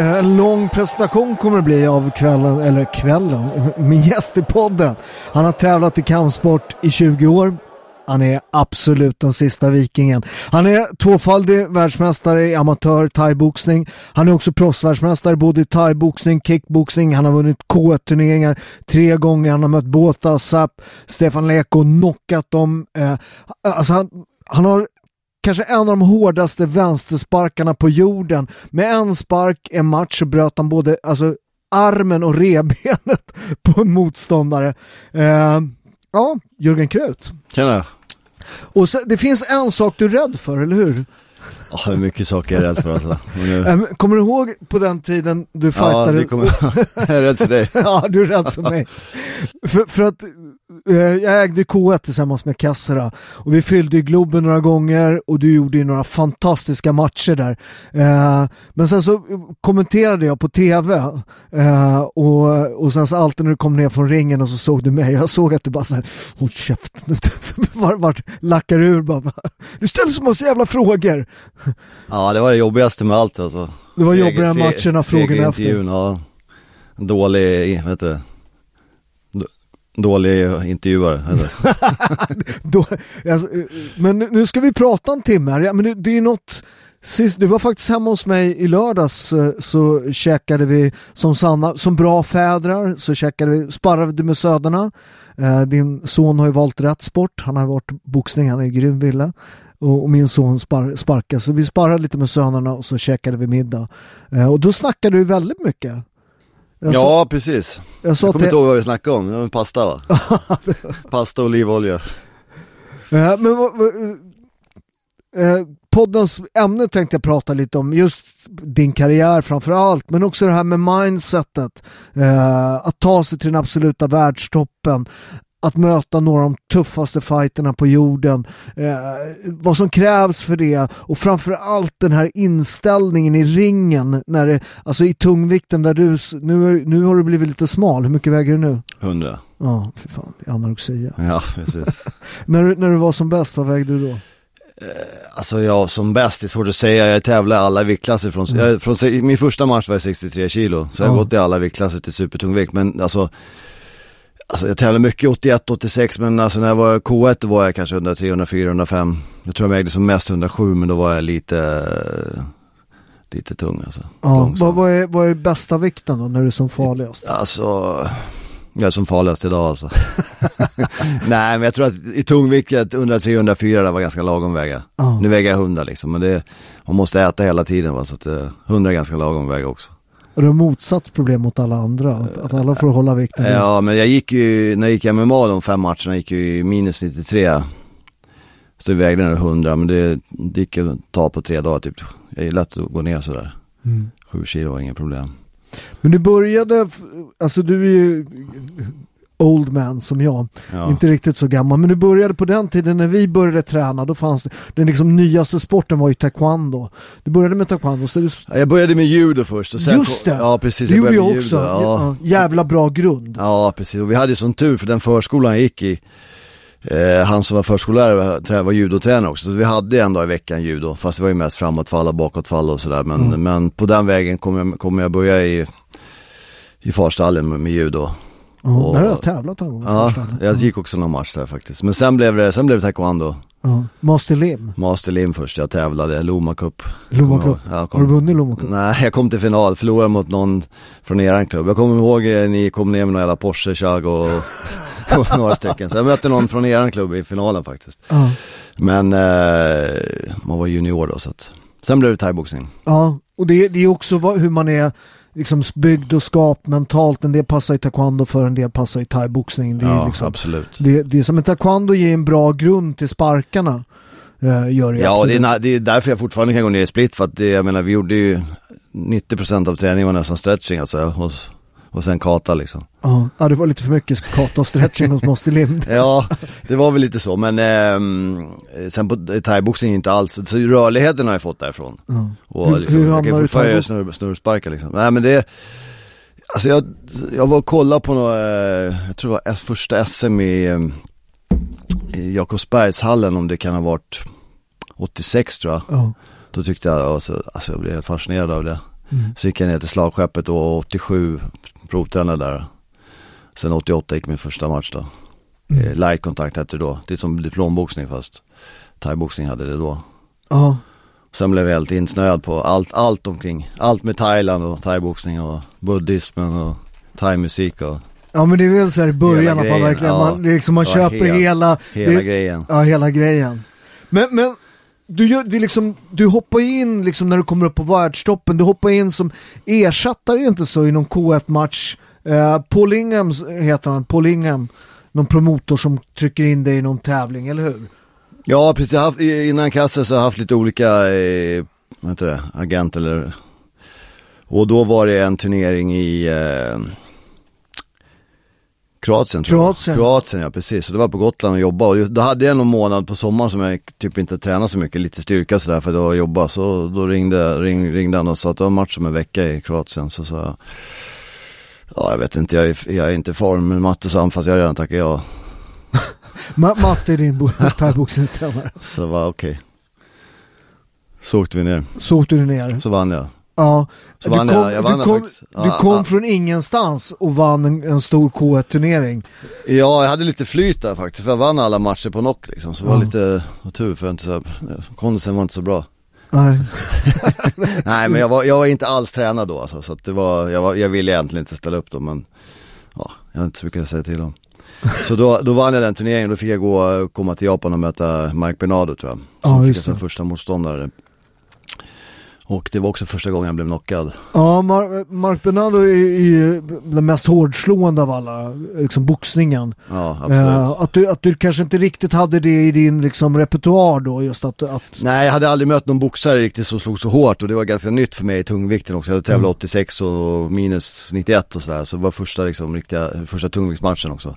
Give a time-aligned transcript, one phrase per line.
[0.00, 4.96] Eh, en lång presentation kommer det bli av kvällen, eller kvällen, min gäst i podden.
[5.32, 7.56] Han har tävlat i kampsport i 20 år.
[8.06, 10.22] Han är absolut den sista vikingen.
[10.50, 13.86] Han är tvåfaldig världsmästare i amatör thaiboxning.
[14.12, 17.14] Han är också proffsvärldsmästare både i thaiboxning, kickboxning.
[17.14, 19.50] Han har vunnit K1-turneringar tre gånger.
[19.50, 20.72] Han har mött Båta, Sapp,
[21.06, 22.86] Stefan Leko, knockat dem.
[22.98, 23.14] Eh,
[23.64, 24.10] alltså han,
[24.46, 24.86] han har
[25.42, 28.48] kanske en av de hårdaste vänstersparkarna på jorden.
[28.70, 31.34] Med en spark en match så bröt han både alltså,
[31.74, 34.74] armen och revbenet på en motståndare.
[35.12, 35.60] Eh,
[36.12, 37.32] ja, Jörgen Krut.
[37.52, 37.86] Tjena.
[38.52, 41.04] Och så, det finns en sak du är rädd för, eller hur?
[41.70, 43.18] Ja, det är mycket saker jag är rädd för alltså.
[43.36, 43.66] Nu...
[43.66, 46.18] Eh, Kommer du ihåg på den tiden du Ja, fightade?
[46.18, 46.44] det kommer...
[46.94, 47.70] jag är rädd för dig.
[47.74, 48.86] ja, du är rädd för mig.
[49.66, 50.20] för, för att
[51.22, 55.54] jag ägde K1 tillsammans med Kassera och vi fyllde ju Globen några gånger och du
[55.54, 57.56] gjorde ju några fantastiska matcher där.
[57.92, 59.22] Eh, men sen så
[59.60, 60.94] kommenterade jag på tv
[61.52, 64.82] eh, och, och sen så alltid när du kom ner från ringen och så såg
[64.82, 66.06] du mig, jag såg att du bara såhär,
[66.38, 67.16] håll käften,
[67.72, 69.22] vart var, lackar ur bara,
[69.80, 71.26] du ställer så massa jävla frågor.
[72.10, 73.68] Ja, det var det jobbigaste med allt alltså.
[73.96, 75.84] Det var jobbigare matcherna, frågorna efter.
[75.84, 76.20] ja.
[76.96, 78.20] Dålig, vad heter det?
[80.02, 81.22] Dålig intervjuare.
[82.62, 82.86] Då,
[83.30, 83.48] alltså,
[83.98, 85.60] men nu- ska vi prata en timme här.
[85.60, 86.62] Ja, men det, det är något
[87.02, 91.76] Sist, du var faktiskt hemma hos mig i lördags eh, så käkade vi som sanna,
[91.76, 94.90] som bra fädrar så käkade vi, sparrade med söderna.
[95.36, 98.98] Eh, din son har ju valt rätt sport, han har varit boxning, han är grym
[98.98, 99.32] Ville.
[99.78, 103.36] Och, och min son spar, sparkar, så vi sparrade lite med sönerna och så käkade
[103.36, 103.88] vi middag.
[104.32, 105.94] Eh, och då snackade du väldigt mycket.
[106.80, 107.80] Jag sa- Ja, precis.
[108.02, 110.00] jag sa Jag kommer till- inte ihåg vad vi snackade om, det var pasta va?
[111.10, 111.94] pasta och olivolja.
[113.10, 113.88] Eh, men vad, vad,
[115.36, 120.46] eh, poddens ämne tänkte jag prata lite om, just din karriär framför allt, men också
[120.46, 121.82] det här med mindsetet.
[122.14, 125.08] Eh, att ta sig till den absoluta världstoppen,
[125.62, 128.46] att möta några av de tuffaste fighterna på jorden,
[128.76, 128.84] eh,
[129.44, 134.60] vad som krävs för det och framför allt den här inställningen i ringen, när det,
[134.84, 138.52] alltså i tungvikten där du, nu, nu har du blivit lite smal, hur mycket väger
[138.52, 138.78] du nu?
[139.00, 139.38] 100.
[139.58, 141.12] Ja, för fan, det är anorexia.
[141.16, 142.04] Ja, precis.
[142.46, 144.16] När, du- när du var som bäst, vad vägde du då?
[145.36, 148.46] Alltså jag som bäst, det är svårt att säga, jag tävlar i alla viktklasser från,
[148.46, 148.66] Mm.
[148.68, 148.96] jag, från
[149.26, 151.22] min första match var jag 63 kilo, så jag har Ja.
[151.22, 153.28] gått i alla viktklasser till supertungvikt, men alltså
[154.50, 157.74] Alltså jag tävlar mycket 81, 86 men alltså när jag var K1 då var jag
[157.74, 161.24] kanske 103, 104, 105 Jag tror jag vägde som mest 107 men då var jag
[161.24, 161.86] lite,
[163.30, 164.00] lite tung alltså.
[164.20, 167.26] Ja, vad, vad, är, vad är bästa vikten då när du är som farligast?
[167.26, 167.62] Alltså,
[168.72, 169.90] jag är som farligast idag alltså.
[171.26, 174.82] Nej men jag tror att i tungvikt 103, 104 där var ganska lagom väga.
[174.96, 175.20] Ja.
[175.20, 176.42] Nu väger jag 100 liksom, men det,
[176.86, 179.92] man måste äta hela tiden va, så att eh, 100 är ganska lagom väga också.
[180.34, 183.52] Och du har motsatt problem mot alla andra, att, att alla får hålla vikten.
[183.52, 186.64] Ja men jag gick ju, när jag gick MMA de fem matcherna gick ju i
[186.64, 187.62] minus 93.
[188.78, 192.00] Så jag vägde den 100 men det, det gick att ta på tre dagar typ.
[192.30, 193.56] Jag gillar att gå ner sådär.
[193.84, 194.10] Mm.
[194.30, 195.32] Sju kilo var inga problem.
[196.00, 196.88] Men du började,
[197.38, 198.26] alltså du är ju
[199.40, 200.90] old man som jag, Ja.
[200.90, 204.14] inte riktigt så gammal, men du började på den tiden när vi började träna, då
[204.14, 206.90] fanns det, den liksom nyaste sporten var ju taekwondo.
[207.24, 210.24] Du började med taekwondo, så du, Ja, Jag började med judo först och sen just
[210.24, 210.30] det!
[210.40, 211.56] Ja precis, det gjorde jag också.
[211.56, 211.82] Ja.
[211.82, 213.36] Ja, jävla bra grund.
[213.40, 214.00] Ja, precis.
[214.00, 216.00] Och vi hade sån tur för den förskolan jag gick i,
[216.82, 219.44] eh, han som var förskollärare var, trä- var judotränare också.
[219.44, 222.14] Så vi hade en dag i veckan judo, fast det var ju mest framåtfall och
[222.14, 223.04] bakåtfall och sådär.
[223.04, 223.42] Men, Mm.
[223.42, 225.66] men på den vägen kommer jag, kommer jag börja i,
[226.82, 228.10] i farstallen med, med judo.
[228.62, 229.82] Ja, där har jag tävlat en gång.
[229.86, 231.82] Ja, jag gick också någon match där faktiskt.
[231.82, 233.34] Men sen blev det, sen blev det taekwondo.
[233.62, 233.84] Ja.
[234.00, 236.82] Master Lim, Master Lim först, jag tävlade, Loma Cup.
[237.08, 237.58] Loma Cup.
[237.64, 238.70] jag Har du kom, vunnit Loma Cup?
[238.70, 240.62] Nej, jag kom till final, förlorade mot någon
[241.02, 241.68] från eran klubb.
[241.68, 244.30] Jag kommer ihåg eh, ni kom ner med några jävla Porsche, Chag och,
[245.18, 245.90] och några stycken.
[245.90, 248.00] Så jag mötte någon från eran klubb i finalen faktiskt.
[248.08, 248.30] Ja.
[248.78, 249.90] Men eh,
[250.42, 251.50] man var junior då så att.
[251.82, 252.68] Sen blev det thaiboxning.
[252.84, 254.92] Ja, och det, det är också hur man är
[255.34, 257.24] liksom byggd och skap mentalt.
[257.24, 259.78] En del passar i taekwondo för en del passar i thaiboxning.
[259.78, 260.68] Det Ja, liksom, absolut.
[260.78, 263.84] det, det är som en taekwondo ger en bra grund till sparkarna.
[264.40, 266.86] Eh, gör det Ja, det är, det är därför jag fortfarande kan gå ner i
[266.86, 268.40] split för att det, jag menar vi gjorde ju
[268.92, 271.14] 90% av träningen var nästan stretching alltså.
[271.16, 271.32] Och,
[271.92, 272.84] och sen kata liksom.
[273.02, 273.28] ja.
[273.38, 275.82] ja, det var lite för mycket kata och stretching hos Master Lim.
[275.88, 276.28] Ja,
[276.68, 278.46] det var väl lite så, men ehm,
[278.88, 282.00] sen på thaiboxning inte alls, så rörligheten har jag fått därifrån.
[282.06, 282.30] Ja.
[282.48, 284.90] Och Hur- liksom, hur jag kan fortfarande göra snurr, snurrsparkar liksom.
[284.90, 285.44] Nej men det,
[286.54, 286.84] alltså jag,
[287.36, 290.78] jag var och kollade på något, eh, jag tror det var första SM i, eh,
[292.20, 294.20] i Jakobsbergshallen om det kan ha varit
[294.96, 295.82] 86 tror jag.
[295.88, 296.12] Ja.
[296.52, 298.80] Då tyckte jag, alltså, alltså jag blev helt fascinerad av det.
[299.12, 299.34] Mm.
[299.36, 301.40] Så gick jag ner till slagskeppet och 87
[301.88, 302.64] provtränade där.
[303.54, 305.06] Sen 88 gick min första match då.
[305.70, 305.86] Mm.
[305.86, 306.98] Eh, Light contact hette det då.
[307.06, 308.42] Det är som diplomboxning fast
[308.98, 309.98] thaiboxning hade det då.
[310.48, 310.76] Ja.
[311.32, 313.70] Sen blev jag helt insnöad på allt, allt omkring.
[313.78, 316.76] Allt med Thailand och thaiboxning och buddhismen och
[317.16, 317.96] thaimusik och
[318.32, 320.18] ja, men det är väl så här i början att man verkligen, ja.
[320.18, 322.66] man, liksom, man köper helt- hela, hela det, grejen.
[322.68, 323.64] Ja, hela grejen.
[324.08, 324.56] Men, men
[325.12, 328.64] du, gör, du, liksom, du hoppar in liksom när du kommer upp på världstoppen, du
[328.64, 329.30] hoppar in som
[329.66, 331.96] ersättare inte så i någon K1-match.
[332.26, 334.68] Uh, eh, Paul Ingham heter han, Paul Ingham,
[335.12, 337.88] någon promotor som trycker in dig i någon tävling, eller hur?
[338.44, 341.64] Ja precis, jag haft, innan Kassel så har jag haft lite olika, eh,
[342.00, 343.34] vad heter det, agent eller
[344.46, 346.78] Och då var det en turnering i eh,
[349.02, 349.92] Kroatien tror Kroatien.
[349.96, 349.98] jag.
[350.04, 352.56] Kroatien ja precis, och det var på Gotland och jobbade och just, då hade jag
[352.56, 356.10] någon månad på sommaren som jag typ inte tränade så mycket, lite styrka sådär för
[356.10, 359.06] att jobba Så då ringde, ring, ringde han och sa att det var match om
[359.06, 360.56] en vecka i Kroatien så sa jag
[361.96, 364.48] Ja jag vet inte, jag är, jag är inte i form med matte sa fast
[364.48, 365.22] jag redan tackat ja
[366.54, 368.70] Ma- Matte är din bo- thaiboxningstränare.
[368.80, 369.60] Så det var okej
[371.22, 372.80] Så åkte vi ner, Så åkte du ner.
[372.80, 373.26] så vann jag
[373.60, 373.86] Ja.
[374.18, 375.40] Så du vann kom, jag- jag vann du kom, faktiskt.
[375.40, 376.04] du Ja, kom ja.
[376.04, 379.22] från ingenstans och vann en, en stor K1-turnering.
[379.66, 382.74] Ja, jag hade lite flyt där faktiskt, för jag vann alla matcher på knock liksom.
[382.74, 383.02] Så det var Ja.
[383.04, 384.42] lite var tur för jag inte så,
[384.96, 385.84] kondisen var inte så bra.
[386.30, 386.58] Nej.
[387.84, 390.48] Nej men jag var, jag var inte alls tränad då alltså, så att det var,
[390.48, 392.24] jag, var, jag ville egentligen inte ställa upp då men
[392.94, 394.34] ja, jag har inte så mycket att säga till om.
[395.04, 397.78] Så då, då vann jag den turneringen, då fick jag gå, komma till Japan och
[397.78, 399.18] möta Mike Bernardo tror jag.
[399.42, 400.90] Ja, Som fick just jag som första motståndare.
[402.50, 404.12] Och det var också första gången jag blev knockad.
[404.32, 409.74] Ja, Mar- Mark Bernardo är ju den mest hårdslående av alla, liksom boxningen.
[409.90, 410.40] Ja, absolut.
[410.40, 414.22] Eh, att, du, att du kanske inte riktigt hade det i din liksom, repertoar då,
[414.22, 417.42] just att, att Nej, jag hade aldrig mött någon boxare riktigt som slog så hårt
[417.42, 419.10] och det var ganska nytt för mig i tungvikten också.
[419.10, 423.10] Jag hade tävlat 86 och minus 91 och sådär, så det var första liksom riktiga,
[423.26, 424.36] första tungviktsmatchen också.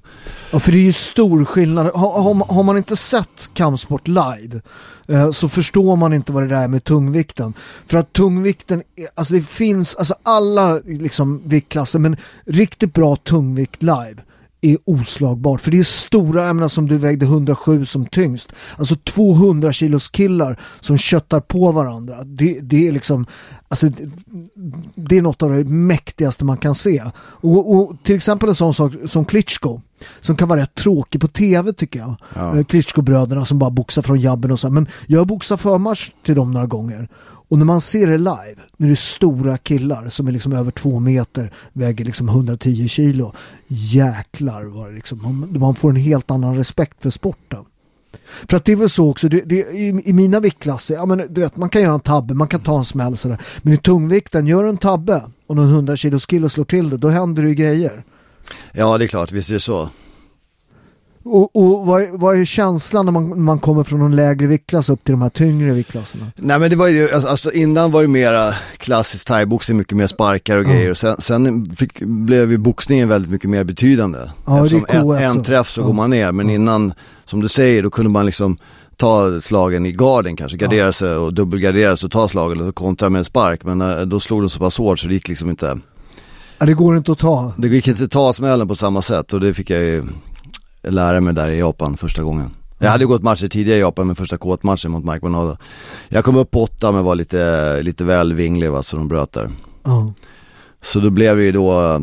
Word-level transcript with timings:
Ja, 0.52 0.60
för 0.60 0.72
det 0.72 0.78
är 0.78 0.82
ju 0.84 0.94
stor 0.94 1.46
skillnad. 1.46 1.86
Har, 1.96 2.22
har, 2.22 2.34
man- 2.34 2.48
har 2.50 2.64
man 2.64 2.78
inte 2.78 2.96
sett 2.96 3.50
kampsport 3.54 4.08
live 4.08 4.62
eh, 5.08 5.32
så 5.32 5.50
förstår 5.50 5.96
man 5.96 6.14
inte 6.14 6.32
vad 6.32 6.44
det 6.44 6.50
där 6.50 6.64
är 6.64 6.68
med 6.68 6.84
tungvikten. 6.84 7.54
För 7.88 7.98
att 7.98 8.03
tungvikten, 8.04 8.84
är- 8.96 9.08
alltså 9.16 9.34
det 9.34 9.42
finns, 9.42 9.96
alltså 9.96 10.16
alla 10.24 10.80
liksom 10.86 11.42
viktklasser, 11.46 12.00
men 12.00 12.18
riktigt 12.46 12.94
bra 12.94 13.16
tungvikt 13.16 13.84
live 13.84 14.16
är 14.62 14.78
oslagbart. 14.86 15.62
För 15.62 15.72
det 15.72 15.80
är 15.80 15.84
stora 15.84 16.48
ämnen 16.48 16.70
som 16.70 16.88
du 16.88 16.98
vägde 16.98 17.26
107 17.26 17.86
som 17.86 18.06
tyngst. 18.06 18.54
Alltså 18.78 18.96
200 18.96 19.74
kilos 19.74 20.10
killar 20.10 20.60
som 20.80 20.98
köttar 20.98 21.40
på 21.40 21.72
varandra. 21.72 22.24
Det, 22.24 22.60
det 22.60 22.88
är 22.88 22.92
liksom, 22.92 23.26
alltså 23.68 23.90
det, 23.90 24.12
det 24.96 25.18
är 25.18 25.22
något 25.22 25.44
av 25.44 25.50
det 25.52 25.64
mäktigaste 25.64 26.46
man 26.46 26.58
kan 26.58 26.76
se. 26.76 27.04
Och, 27.18 27.76
och, 27.76 27.94
till 28.04 28.16
exempel 28.16 28.50
en 28.50 28.56
sån 28.56 28.74
sak 28.74 28.94
som 29.06 29.26
Klitschko. 29.26 29.82
Som 30.22 30.36
kan 30.36 30.48
vara 30.50 30.60
rätt 30.60 30.76
tråkig 30.76 31.22
på 31.22 31.28
tv 31.28 31.74
tycker 31.74 32.00
jag. 32.00 32.16
Ja. 32.36 32.58
Eh, 32.58 32.64
Klitschko-bröderna 32.66 33.46
som 33.46 33.60
bara 33.60 33.70
boxar 33.70 34.02
från 34.02 34.20
jabben 34.20 34.52
och 34.52 34.60
så. 34.60 34.70
Men 34.70 34.88
jag 35.08 35.20
har 35.20 35.26
boxat 35.26 35.62
förmatch 35.62 36.12
till 36.26 36.36
dem 36.36 36.52
några 36.52 36.68
gånger. 36.68 37.08
Och 37.48 37.58
när 37.58 37.66
man 37.66 37.82
ser 37.82 38.08
det 38.08 38.18
live, 38.18 38.56
när 38.78 38.88
det 38.88 38.94
är 38.94 38.96
stora 38.96 39.58
killar 39.58 40.10
som 40.10 40.28
är 40.28 40.32
liksom 40.32 40.54
över 40.54 40.72
två 40.72 41.00
meter, 41.00 41.54
väger 41.74 42.06
liksom 42.06 42.30
110 42.30 42.88
kilo. 42.88 43.34
Jäklar 43.68 44.64
vad 44.64 44.90
det 44.90 44.96
liksom, 44.96 45.22
man, 45.24 45.60
man 45.60 45.76
får 45.76 45.90
en 45.90 45.96
helt 45.96 46.32
annan 46.32 46.58
respekt 46.58 47.04
för 47.04 47.10
sporten. 47.10 47.66
För 48.50 48.58
att 48.58 48.66
det 48.66 48.72
är 48.72 48.76
väl 48.76 48.90
så 48.90 49.10
också, 49.10 49.30
det, 49.30 49.42
det, 49.42 49.56
i, 49.56 50.02
i 50.06 50.14
mina 50.14 50.40
viktklasser, 50.40 50.94
ja 50.94 51.06
men 51.06 51.28
du 51.30 51.42
vet 51.42 51.56
man 51.56 51.70
kan 51.70 51.82
göra 51.82 51.94
en 51.94 52.00
tabbe, 52.00 52.34
man 52.34 52.48
kan 52.48 52.60
ta 52.60 52.78
en 52.78 52.86
smäll 52.86 53.18
sådär. 53.18 53.38
Men 53.62 53.74
i 53.74 53.78
tungvikten, 53.78 54.48
gör 54.48 54.64
en 54.64 54.78
tabbe 54.78 55.22
och 55.48 55.56
någon 55.56 55.70
100 55.70 55.96
kilos 55.98 56.26
kille 56.26 56.50
slår 56.50 56.66
till 56.66 56.90
det, 56.90 56.98
då 56.98 57.10
händer 57.10 57.44
det 57.44 57.50
ju 57.50 57.56
grejer. 57.56 58.04
Ja 58.74 58.98
det 58.98 59.06
är 59.06 59.08
klart, 59.08 59.32
visst 59.32 59.50
är 59.50 59.54
det 59.54 59.60
så. 59.60 59.90
Och, 61.26 61.56
och 61.56 61.86
vad, 61.86 62.04
vad 62.12 62.40
är 62.40 62.46
känslan 62.46 63.06
när 63.06 63.12
man, 63.12 63.42
man 63.44 63.60
kommer 63.60 63.84
från 63.84 64.00
någon 64.00 64.16
lägre 64.16 64.48
viktklass 64.48 64.90
upp 64.90 65.04
till 65.04 65.12
de 65.14 65.22
här 65.22 65.30
tyngre 65.30 65.72
viktklasserna? 65.74 66.26
Nej 66.36 66.60
men 66.60 66.70
det 66.70 66.76
var 66.76 66.88
ju, 66.88 67.10
alltså, 67.14 67.30
alltså 67.30 67.52
innan 67.52 67.92
var 67.92 68.02
det 68.02 68.08
mera 68.08 68.54
klassisk 68.78 69.28
thaiboxning, 69.28 69.78
mycket 69.78 69.98
mer 69.98 70.08
sparkar 70.08 70.58
och 70.58 70.64
Ja. 70.66 70.70
grejer. 70.70 70.92
Och 70.92 70.98
sen, 70.98 71.16
sen 71.22 71.76
fick, 71.76 72.00
blev 72.00 72.52
ju 72.52 72.58
boxningen 72.58 73.10
väldigt 73.10 73.32
mycket 73.32 73.50
mer 73.50 73.64
betydande. 73.64 74.20
Ja, 74.20 74.52
det 74.54 74.60
är 74.60 74.64
Eftersom 74.64 74.86
K1 74.86 75.18
en, 75.22 75.32
så. 75.34 75.38
en 75.38 75.44
träff 75.44 75.70
så 75.70 75.82
Ja. 75.82 75.86
går 75.86 75.94
man 75.94 76.10
ner, 76.10 76.32
men 76.32 76.50
innan, 76.50 76.94
som 77.26 77.42
du 77.42 77.48
säger, 77.48 77.84
då 77.84 77.90
kunde 77.90 78.12
man 78.12 78.26
liksom 78.26 78.58
ta 78.98 79.42
slagen 79.42 79.86
i 79.86 79.92
garden 79.92 80.36
kanske, 80.36 80.58
gardera 80.58 80.92
sig 80.94 81.10
och 81.16 81.34
dubbelgardera 81.34 81.96
sig 81.96 82.08
och 82.08 82.12
ta 82.12 82.28
slagen 82.30 82.62
och 82.62 82.76
kontra 82.76 83.10
med 83.10 83.20
en 83.20 83.26
spark. 83.26 83.64
Men 83.64 83.82
eh, 83.82 84.02
då 84.02 84.20
slog 84.20 84.42
de 84.42 84.50
så 84.50 84.60
pass 84.60 84.78
hårt 84.78 85.00
så 85.00 85.08
det 85.08 85.14
gick 85.14 85.28
liksom 85.28 85.50
inte, 85.50 85.80
Ja, 86.58 86.66
det 86.66 86.74
går 86.74 86.98
inte 86.98 87.12
att 87.12 87.20
ta. 87.20 87.54
det 87.58 87.68
gick 87.68 87.88
inte 87.88 88.04
att 88.04 88.12
ta 88.12 88.34
smällen 88.34 88.68
på 88.68 88.76
samma 88.76 89.02
sätt 89.02 89.34
och 89.34 89.40
det 89.40 89.54
fick 89.54 89.70
jag 89.70 89.82
ju 89.82 90.04
lära 90.84 91.22
mig 91.22 91.34
där 91.34 91.50
i 91.50 91.60
Japan 91.60 91.98
första 91.98 92.24
gången. 92.24 92.50
Jag 92.78 92.90
hade 92.90 93.06
gått 93.06 93.24
matcher 93.24 93.48
tidigare 93.48 93.80
i 93.80 93.82
Japan 93.82 94.08
med 94.08 94.18
första 94.18 94.36
K1-matchen 94.36 94.92
mot 94.92 95.04
Mike 95.04 95.20
Bernardo. 95.20 95.58
Jag 96.10 96.26
kom 96.26 96.36
upp 96.36 96.52
på 96.52 96.64
åtta 96.64 96.92
men 96.92 97.04
var 97.04 97.16
lite, 97.16 97.82
lite 97.84 98.04
väl 98.04 98.34
vinglig 98.34 98.72
va, 98.72 98.84
så 98.84 98.98
de 98.98 99.08
bröt 99.08 99.32
där. 99.32 99.50
Ja. 99.84 100.14
Så 100.82 101.00
då 101.00 101.10
blev 101.10 101.38
det 101.38 101.44
ju 101.44 101.52
då, 101.52 102.02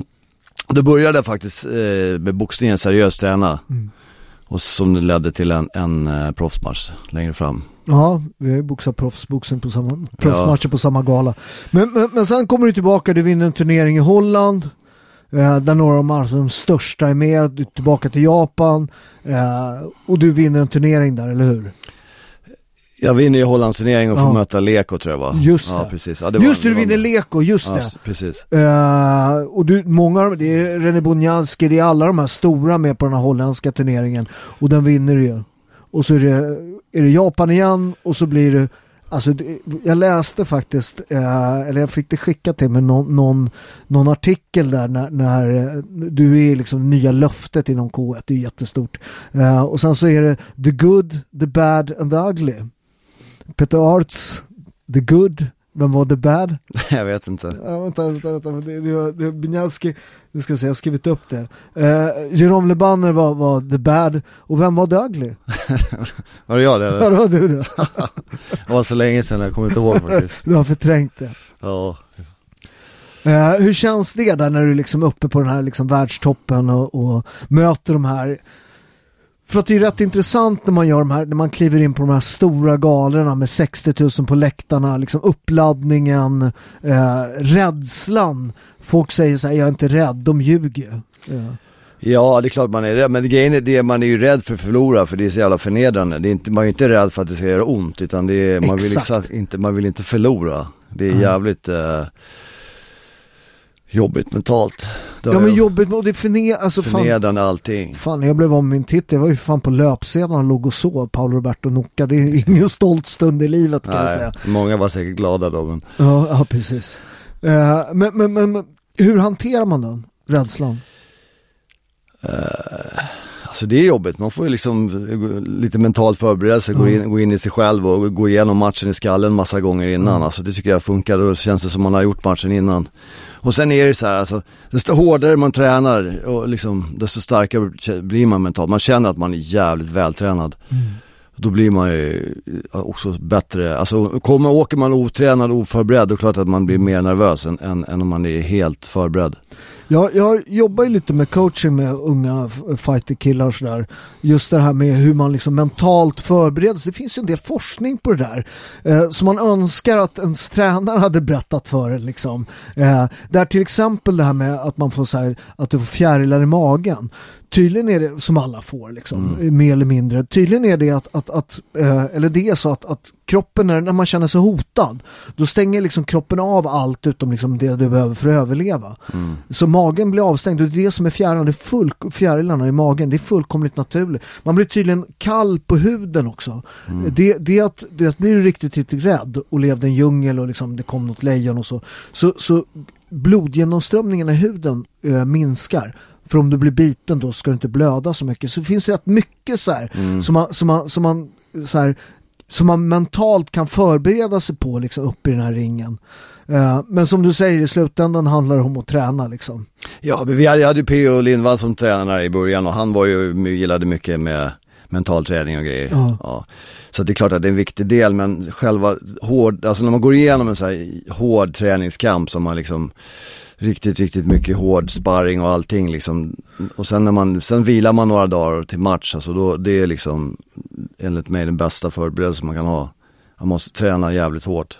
då 0.68 0.82
började 0.82 1.18
jag 1.18 1.24
faktiskt 1.24 1.66
eh, 1.66 2.18
med 2.18 2.34
boxningen 2.34 2.78
seriöst 2.78 3.20
träna. 3.20 3.60
Mm. 3.70 3.90
Och 4.46 4.62
som 4.62 4.96
ledde 4.96 5.32
till 5.32 5.50
en, 5.50 5.68
en 5.74 6.06
eh, 6.06 6.30
proffsmatch 6.30 6.90
längre 7.10 7.32
fram. 7.32 7.62
Ja, 7.84 8.22
vi 8.38 8.50
har 8.50 8.56
ju 8.56 8.62
boxat 8.62 8.96
proffsboxen 8.96 9.60
på 9.60 9.70
samma, 9.70 10.06
proffsmatcher 10.16 10.68
på 10.68 10.78
samma 10.78 11.02
gala. 11.02 11.34
Men, 11.70 11.92
men, 11.92 12.10
men 12.12 12.26
sen 12.26 12.46
kommer 12.46 12.66
du 12.66 12.72
tillbaka, 12.72 13.14
du 13.14 13.22
vinner 13.22 13.46
en 13.46 13.52
turnering 13.52 13.96
i 13.96 14.00
Holland. 14.00 14.70
Eh, 15.32 15.56
där 15.56 15.74
några 15.74 15.98
av 15.98 16.04
de, 16.28 16.36
de 16.36 16.50
största 16.50 17.08
är 17.08 17.14
med, 17.14 17.50
du 17.50 17.62
är 17.62 17.66
tillbaka 17.66 18.08
till 18.08 18.22
Japan. 18.22 18.88
Eh, 19.24 19.88
och 20.06 20.18
du 20.18 20.32
vinner 20.32 20.60
en 20.60 20.68
turnering 20.68 21.14
där, 21.16 21.28
eller 21.28 21.44
hur? 21.44 21.72
Jag 23.02 23.14
vinner 23.14 23.38
ju 23.38 23.44
Hollandsturneringen 23.44 24.12
och 24.12 24.18
får 24.18 24.28
Ja. 24.28 24.32
möta 24.34 24.60
Leko 24.60 24.98
tror 24.98 25.12
jag 25.12 25.18
va? 25.18 25.32
Just 25.40 25.70
Ja 25.70 25.82
det. 25.84 25.90
precis. 25.90 26.20
Ja, 26.22 26.30
det 26.30 26.38
just 26.38 26.62
det, 26.62 26.68
du 26.68 26.74
vinner 26.74 26.96
Leko, 26.96 27.42
just 27.42 27.66
Ja, 27.68 27.74
det. 27.74 27.82
precis. 28.04 28.46
Eh, 28.52 29.36
och 29.50 29.66
du, 29.66 29.82
många 29.84 30.20
av 30.22 30.36
det 30.36 30.44
är 30.54 30.78
René 30.78 31.00
Bonjanski, 31.00 31.68
det 31.68 31.78
är 31.78 31.82
alla 31.84 32.06
de 32.06 32.18
här 32.18 32.26
stora 32.26 32.78
med 32.78 32.98
på 32.98 33.04
den 33.06 33.14
här 33.14 33.20
holländska 33.22 33.72
turneringen. 33.72 34.28
Och 34.32 34.68
den 34.68 34.84
vinner 34.84 35.14
du 35.16 35.24
ju. 35.24 35.42
Och 35.92 36.06
så 36.06 36.14
är 36.14 36.18
det, 36.18 36.30
är 36.98 37.02
det 37.02 37.10
Japan 37.10 37.50
igen 37.50 37.94
och 38.02 38.16
så 38.16 38.26
blir 38.26 38.52
det 38.54 38.68
Alltså, 39.12 39.34
jag 39.84 39.98
läste 39.98 40.44
faktiskt, 40.44 41.00
eh, 41.08 41.60
eller 41.60 41.80
jag 41.80 41.90
fick 41.90 42.10
det 42.10 42.16
skickat 42.16 42.58
till 42.58 42.68
mig, 42.68 42.82
någon, 42.82 43.16
någon, 43.16 43.50
någon 43.86 44.08
artikel 44.08 44.70
där 44.70 44.88
när, 44.88 45.10
när 45.10 45.54
eh, 45.54 45.82
du 45.92 46.50
är 46.50 46.56
liksom 46.56 46.90
nya 46.90 47.12
löftet 47.12 47.68
inom 47.68 47.90
K1, 47.90 48.22
det 48.26 48.34
är 48.34 48.38
jättestort. 48.38 48.98
Eh, 49.32 49.62
och 49.62 49.80
sen 49.80 49.94
så 49.94 50.08
är 50.08 50.22
det 50.22 50.36
the 50.64 50.70
good, 50.70 51.18
the 51.40 51.46
bad 51.46 51.92
and 51.98 52.10
the 52.10 52.16
ugly. 52.16 52.54
Peter 53.56 53.96
Arts, 53.96 54.42
the 54.94 55.00
good, 55.00 55.46
vem 55.72 55.92
var 55.92 56.04
the 56.04 56.16
bad? 56.16 56.56
Jag 56.90 57.04
vet 57.04 57.26
inte. 57.26 57.56
Ja, 57.64 57.80
vänta, 57.80 58.08
vänta, 58.08 58.32
vänta. 58.32 58.50
Det, 58.50 58.80
det 58.80 58.92
var, 58.92 59.12
det 59.12 59.32
Binjalski, 59.32 59.94
nu 60.32 60.42
ska 60.42 60.52
vi 60.52 60.58
se, 60.58 60.66
jag 60.66 60.70
har 60.70 60.74
skrivit 60.74 61.06
upp 61.06 61.28
det. 61.28 61.46
Uh, 61.76 62.34
Jerome 62.34 62.68
Lebanner 62.68 63.12
var, 63.12 63.34
var 63.34 63.70
the 63.70 63.78
bad, 63.78 64.22
och 64.28 64.60
vem 64.60 64.74
var 64.74 64.86
the 64.86 64.96
ugly? 64.96 65.30
Var 66.46 66.56
det 66.56 66.62
jag 66.62 66.80
det 66.80 66.86
Ja, 66.86 66.92
eller? 66.92 67.10
det 67.10 67.16
var 67.16 67.28
du 67.28 67.48
det. 67.48 67.64
Det 68.66 68.72
var 68.72 68.82
så 68.82 68.94
länge 68.94 69.22
sedan, 69.22 69.40
jag 69.40 69.54
kommer 69.54 69.68
inte 69.68 69.80
ihåg 69.80 70.00
faktiskt. 70.00 70.44
Du 70.44 70.54
har 70.54 70.64
förträngt 70.64 71.18
det. 71.18 71.30
Ja. 71.60 71.98
Eh, 73.22 73.50
hur 73.50 73.72
känns 73.72 74.14
det 74.14 74.34
där 74.34 74.50
när 74.50 74.64
du 74.64 74.70
är 74.70 74.74
liksom 74.74 75.02
uppe 75.02 75.28
på 75.28 75.40
den 75.40 75.48
här 75.48 75.62
liksom 75.62 75.86
världstoppen 75.86 76.70
och, 76.70 76.94
och 76.94 77.26
möter 77.48 77.92
de 77.92 78.04
här 78.04 78.38
för 79.50 79.60
att 79.60 79.66
det 79.66 79.76
är 79.76 79.80
rätt 79.80 80.00
intressant 80.00 80.66
när 80.66 80.72
man 80.72 80.88
gör 80.88 80.98
de 80.98 81.10
här, 81.10 81.26
när 81.26 81.36
man 81.36 81.50
kliver 81.50 81.80
in 81.80 81.94
på 81.94 82.02
de 82.02 82.10
här 82.10 82.20
stora 82.20 82.76
galorna 82.76 83.34
med 83.34 83.48
60 83.48 83.94
000 84.18 84.26
på 84.26 84.34
läktarna, 84.34 84.96
liksom 84.96 85.20
uppladdningen, 85.24 86.52
eh, 86.82 87.22
rädslan. 87.38 88.52
Folk 88.80 89.12
säger 89.12 89.36
så 89.36 89.48
här, 89.48 89.54
jag 89.54 89.64
är 89.64 89.68
inte 89.68 89.88
rädd, 89.88 90.16
de 90.16 90.40
ljuger. 90.40 91.02
Eh, 91.28 91.54
Ja, 92.02 92.40
det 92.40 92.48
är 92.48 92.50
klart 92.50 92.70
man 92.70 92.84
är 92.84 92.94
rädd, 92.94 93.10
men 93.10 93.28
grejen 93.28 93.54
är 93.54 93.60
det, 93.60 93.82
man 93.82 94.02
är 94.02 94.06
ju 94.06 94.18
rädd 94.18 94.44
för 94.44 94.54
att 94.54 94.60
förlora 94.60 95.06
för 95.06 95.16
det 95.16 95.24
är 95.24 95.30
så 95.30 95.38
jävla 95.38 95.58
förnedrande. 95.58 96.18
Det 96.18 96.28
är 96.28 96.30
inte, 96.30 96.50
man 96.50 96.62
är 96.62 96.66
ju 96.66 96.68
inte 96.68 96.88
rädd 96.88 97.12
för 97.12 97.22
att 97.22 97.28
det 97.28 97.34
ska 97.34 97.44
göra 97.44 97.64
ont 97.64 98.00
utan 98.00 98.26
det 98.26 98.34
är, 98.34 98.60
man, 98.60 98.76
vill 98.76 98.90
liksom 98.90 99.22
inte, 99.30 99.58
man 99.58 99.74
vill 99.74 99.86
inte 99.86 100.02
förlora. 100.02 100.66
Det 100.88 101.08
är 101.08 101.14
jävligt 101.14 101.68
eh, 101.68 102.04
jobbigt 103.90 104.32
mentalt. 104.32 104.86
Ja 105.24 105.32
men 105.32 105.42
jag- 105.48 105.56
jobbigt, 105.56 105.92
och 105.92 106.04
det 106.04 106.12
förne- 106.12 106.56
alltså 106.56 106.82
fan, 106.82 106.92
Förnedrande 107.00 107.42
allting. 107.42 107.94
fan 107.94 108.22
jag 108.22 108.36
blev 108.36 108.54
av 108.54 108.64
min 108.64 108.84
titel, 108.84 109.16
jag 109.16 109.20
var 109.20 109.28
ju 109.28 109.36
fan 109.36 109.60
på 109.60 109.70
löpsedeln 109.70 110.32
och 110.32 110.44
låg 110.44 110.66
och 110.66 110.74
sov, 110.74 111.08
Paolo 111.08 111.36
Roberto 111.36 111.68
Nocca, 111.70 112.06
det 112.06 112.16
är 112.16 112.48
ingen 112.50 112.68
stolt 112.68 113.06
stund 113.06 113.42
i 113.42 113.48
livet 113.48 113.82
kan 113.84 113.94
jag 113.94 114.04
Nej, 114.04 114.14
säga. 114.18 114.32
många 114.44 114.76
var 114.76 114.88
säkert 114.88 115.16
glada 115.16 115.50
då 115.50 115.64
men 115.64 115.84
Ja, 115.96 116.26
ja 116.28 116.44
precis. 116.48 116.98
Eh, 117.42 117.80
men, 117.92 118.16
men, 118.16 118.32
men 118.32 118.52
men 118.52 118.64
hur 118.96 119.16
hanterar 119.16 119.64
man 119.66 119.80
den 119.80 120.06
rädslan? 120.28 120.76
Alltså 123.42 123.66
det 123.66 123.80
är 123.80 123.86
jobbigt, 123.86 124.18
man 124.18 124.30
får 124.30 124.44
ju 124.46 124.50
liksom 124.50 125.06
lite 125.60 125.78
mentalt 125.78 126.18
förbereda 126.18 126.60
sig, 126.60 126.74
gå, 126.74 126.88
in, 126.88 127.10
gå 127.10 127.20
in 127.20 127.32
i 127.32 127.38
sig 127.38 127.50
själv 127.52 127.86
och 127.86 128.14
gå 128.14 128.28
igenom 128.28 128.56
matchen 128.56 128.88
i 128.90 128.94
skallen 128.94 129.32
massa 129.32 129.60
gånger 129.60 129.88
innan. 129.88 130.22
Alltså 130.22 130.42
det 130.42 130.52
tycker 130.52 130.70
jag 130.70 130.82
funkar, 130.82 131.18
då 131.18 131.34
känns 131.34 131.62
det 131.62 131.70
som 131.70 131.82
man 131.82 131.94
har 131.94 132.02
gjort 132.02 132.24
matchen 132.24 132.52
innan. 132.52 132.88
Och 133.42 133.54
sen 133.54 133.72
är 133.72 133.86
det 133.86 133.94
så 133.94 134.06
här, 134.06 134.14
alltså, 134.14 134.42
desto 134.70 134.92
hårdare 134.92 135.36
man 135.36 135.52
tränar 135.52 136.24
och 136.26 136.48
liksom, 136.48 136.86
desto 136.98 137.20
starkare 137.20 138.00
blir 138.02 138.26
man 138.26 138.42
mentalt. 138.42 138.70
Man 138.70 138.78
känner 138.78 139.10
att 139.10 139.16
man 139.16 139.34
är 139.34 139.38
jävligt 139.38 139.90
vältränad. 139.90 140.56
Då 141.36 141.50
blir 141.50 141.70
man 141.70 141.90
ju 141.90 142.34
också 142.70 143.16
bättre, 143.20 143.78
alltså 143.78 144.20
kommer, 144.20 144.50
åker 144.50 144.76
man 144.76 144.92
otränad 144.92 145.50
och 145.50 145.56
oförberedd, 145.56 146.08
då 146.08 146.14
är 146.14 146.16
det 146.16 146.20
klart 146.20 146.36
att 146.36 146.48
man 146.48 146.66
blir 146.66 146.78
mer 146.78 147.02
nervös 147.02 147.46
än, 147.46 147.58
än, 147.58 147.84
än 147.84 148.02
om 148.02 148.08
man 148.08 148.26
är 148.26 148.40
helt 148.40 148.84
förberedd. 148.84 149.36
Jag, 149.92 150.14
jag 150.14 150.42
jobbar 150.46 150.84
ju 150.84 150.90
lite 150.90 151.12
med 151.12 151.30
coaching 151.30 151.76
med 151.76 151.94
unga 151.94 152.50
fighterkillar 152.76 153.46
och 153.46 153.54
sådär. 153.54 153.86
Just 154.20 154.50
det 154.50 154.60
här 154.60 154.72
med 154.72 154.94
hur 154.94 155.14
man 155.14 155.32
liksom 155.32 155.54
mentalt 155.54 156.20
förbereder 156.20 156.78
sig. 156.78 156.92
Det 156.92 156.96
finns 156.96 157.18
ju 157.18 157.20
en 157.20 157.26
del 157.26 157.38
forskning 157.38 157.98
på 157.98 158.12
det 158.12 158.16
där. 158.16 158.46
Eh, 158.84 159.10
som 159.10 159.26
man 159.26 159.38
önskar 159.38 159.98
att 159.98 160.18
ens 160.18 160.50
tränare 160.50 160.98
hade 160.98 161.20
berättat 161.20 161.68
för 161.68 161.90
en 161.90 162.04
liksom. 162.04 162.46
Eh, 162.76 163.06
där 163.30 163.44
till 163.44 163.62
exempel 163.62 164.16
det 164.16 164.24
här 164.24 164.32
med 164.32 164.54
att 164.54 164.76
man 164.76 164.90
får 164.90 165.04
så 165.04 165.18
här, 165.18 165.36
att 165.56 165.70
du 165.70 165.78
får 165.78 165.86
fjärilar 165.86 166.42
i 166.42 166.46
magen. 166.46 167.10
Tydligen 167.50 167.88
är 167.88 168.00
det, 168.00 168.20
som 168.20 168.36
alla 168.36 168.62
får 168.62 168.92
liksom, 168.92 169.36
mer 169.40 169.72
eller 169.72 169.84
mindre. 169.84 170.24
Tydligen 170.24 170.64
är 170.64 170.76
det 170.76 170.90
att, 170.90 171.08
att, 171.12 171.30
att 171.30 171.60
eh, 171.78 172.04
eller 172.04 172.28
det 172.28 172.48
är 172.48 172.54
så 172.54 172.72
att, 172.72 172.84
att 172.84 173.12
kroppen, 173.24 173.66
när, 173.66 173.80
när 173.80 173.92
man 173.92 174.06
känner 174.06 174.26
sig 174.26 174.40
hotad, 174.40 175.02
då 175.36 175.46
stänger 175.46 175.80
liksom 175.80 176.04
kroppen 176.04 176.40
av 176.40 176.66
allt 176.66 177.06
utom 177.06 177.30
liksom 177.30 177.58
det 177.58 177.76
du 177.76 177.88
behöver 177.88 178.14
för 178.14 178.28
att 178.28 178.34
överleva. 178.34 178.96
Så 179.50 179.66
magen 179.66 180.10
blir 180.10 180.30
avstängd 180.30 180.60
och 180.60 180.68
det 180.68 180.80
är 180.80 180.84
det 180.84 180.90
som 180.90 181.06
är 181.06 181.10
fjärilarna, 181.10 181.44
det 181.44 181.50
är 181.50 181.52
full, 181.52 181.92
fjärilarna 182.10 182.68
i 182.68 182.72
magen, 182.72 183.10
det 183.10 183.16
är 183.16 183.18
fullkomligt 183.18 183.76
naturligt. 183.76 184.22
Man 184.42 184.54
blir 184.54 184.64
tydligen 184.64 185.04
kall 185.18 185.60
på 185.60 185.76
huden 185.76 186.26
också. 186.26 186.62
Det, 187.08 187.38
det 187.38 187.58
är 187.58 187.64
att, 187.64 187.84
är 188.00 188.08
att 188.08 188.18
blir 188.18 188.34
du 188.34 188.42
riktigt, 188.42 188.76
riktigt 188.76 189.04
rädd 189.04 189.38
och 189.48 189.60
levde 189.60 189.86
i 189.86 189.90
en 189.90 189.96
djungel 189.96 190.40
och 190.40 190.46
liksom 190.46 190.76
det 190.76 190.82
kom 190.82 191.06
något 191.06 191.22
lejon 191.22 191.58
och 191.58 191.66
så, 191.66 191.80
så, 192.12 192.34
så 192.38 192.64
blodgenomströmningen 193.08 194.28
i 194.28 194.34
huden 194.34 194.84
eh, 195.02 195.24
minskar. 195.24 195.96
För 196.30 196.38
om 196.38 196.50
du 196.50 196.56
blir 196.56 196.70
biten 196.70 197.18
då 197.18 197.32
ska 197.32 197.50
du 197.50 197.54
inte 197.54 197.68
blöda 197.68 198.14
så 198.14 198.24
mycket. 198.24 198.52
Så 198.52 198.60
det 198.60 198.66
finns 198.66 198.88
rätt 198.88 199.06
mycket 199.06 199.60
så 199.60 199.72
här 199.72 200.20
som 200.20 200.34
man, 200.34 200.54
som 200.54 200.66
man, 200.66 200.88
som 200.88 201.02
man 201.02 201.30
så 201.66 201.78
här, 201.78 201.96
som 202.48 202.66
man 202.66 202.88
mentalt 202.88 203.50
kan 203.50 203.66
förbereda 203.66 204.40
sig 204.40 204.56
på 204.56 204.78
liksom 204.78 205.04
uppe 205.04 205.30
i 205.30 205.32
den 205.32 205.42
här 205.42 205.52
ringen. 205.52 205.98
Uh, 206.50 206.80
men 206.88 207.06
som 207.06 207.22
du 207.22 207.32
säger 207.32 207.60
i 207.60 207.68
slutändan 207.68 208.26
handlar 208.26 208.56
det 208.56 208.62
om 208.62 208.76
att 208.76 208.86
träna 208.86 209.28
liksom. 209.28 209.66
Ja, 210.00 210.24
vi 210.26 210.46
hade, 210.46 210.66
hade 210.66 210.80
ju 210.80 210.86
P.O. 210.86 211.20
Lindvall 211.20 211.58
som 211.58 211.74
tränare 211.74 212.24
i 212.24 212.30
början 212.30 212.66
och 212.66 212.72
han 212.72 212.92
var 212.92 213.06
ju, 213.06 213.48
gillade 213.48 213.86
mycket 213.86 214.20
med 214.20 214.52
mental 214.88 215.24
träning 215.24 215.58
och 215.58 215.64
grejer. 215.64 215.88
Ja. 215.92 216.16
Ja. 216.22 216.44
Så 216.90 217.02
det 217.02 217.12
är 217.12 217.14
klart 217.14 217.32
att 217.32 217.42
det 217.42 217.48
är 217.48 217.50
en 217.50 217.56
viktig 217.56 217.86
del 217.86 218.14
men 218.14 218.52
själva 218.52 218.96
hård, 219.22 219.64
alltså 219.64 219.84
när 219.84 219.90
man 219.90 220.00
går 220.00 220.14
igenom 220.14 220.48
en 220.48 220.56
så 220.56 220.66
här 220.66 221.12
hård 221.12 221.54
träningskamp 221.54 222.30
som 222.30 222.42
man 222.42 222.56
liksom 222.56 222.90
riktigt, 223.60 224.00
riktigt 224.00 224.26
mycket 224.26 224.56
hård 224.56 224.90
sparring 224.90 225.40
och 225.40 225.48
allting 225.48 225.92
liksom. 225.92 226.36
Och 226.76 226.86
sen 226.86 227.04
när 227.04 227.12
man, 227.12 227.40
sen 227.40 227.64
vilar 227.64 227.92
man 227.92 228.08
några 228.08 228.26
dagar 228.26 228.62
till 228.62 228.78
match, 228.78 229.14
alltså 229.14 229.32
då, 229.32 229.56
det 229.56 229.70
är 229.80 229.86
liksom 229.86 230.36
enligt 230.98 231.28
mig 231.28 231.44
den 231.46 231.56
bästa 231.56 231.90
förberedelse 231.90 232.44
man 232.44 232.54
kan 232.54 232.66
ha. 232.66 232.90
Man 233.38 233.48
måste 233.48 233.70
träna 233.78 234.12
jävligt 234.14 234.44
hårt. 234.44 234.78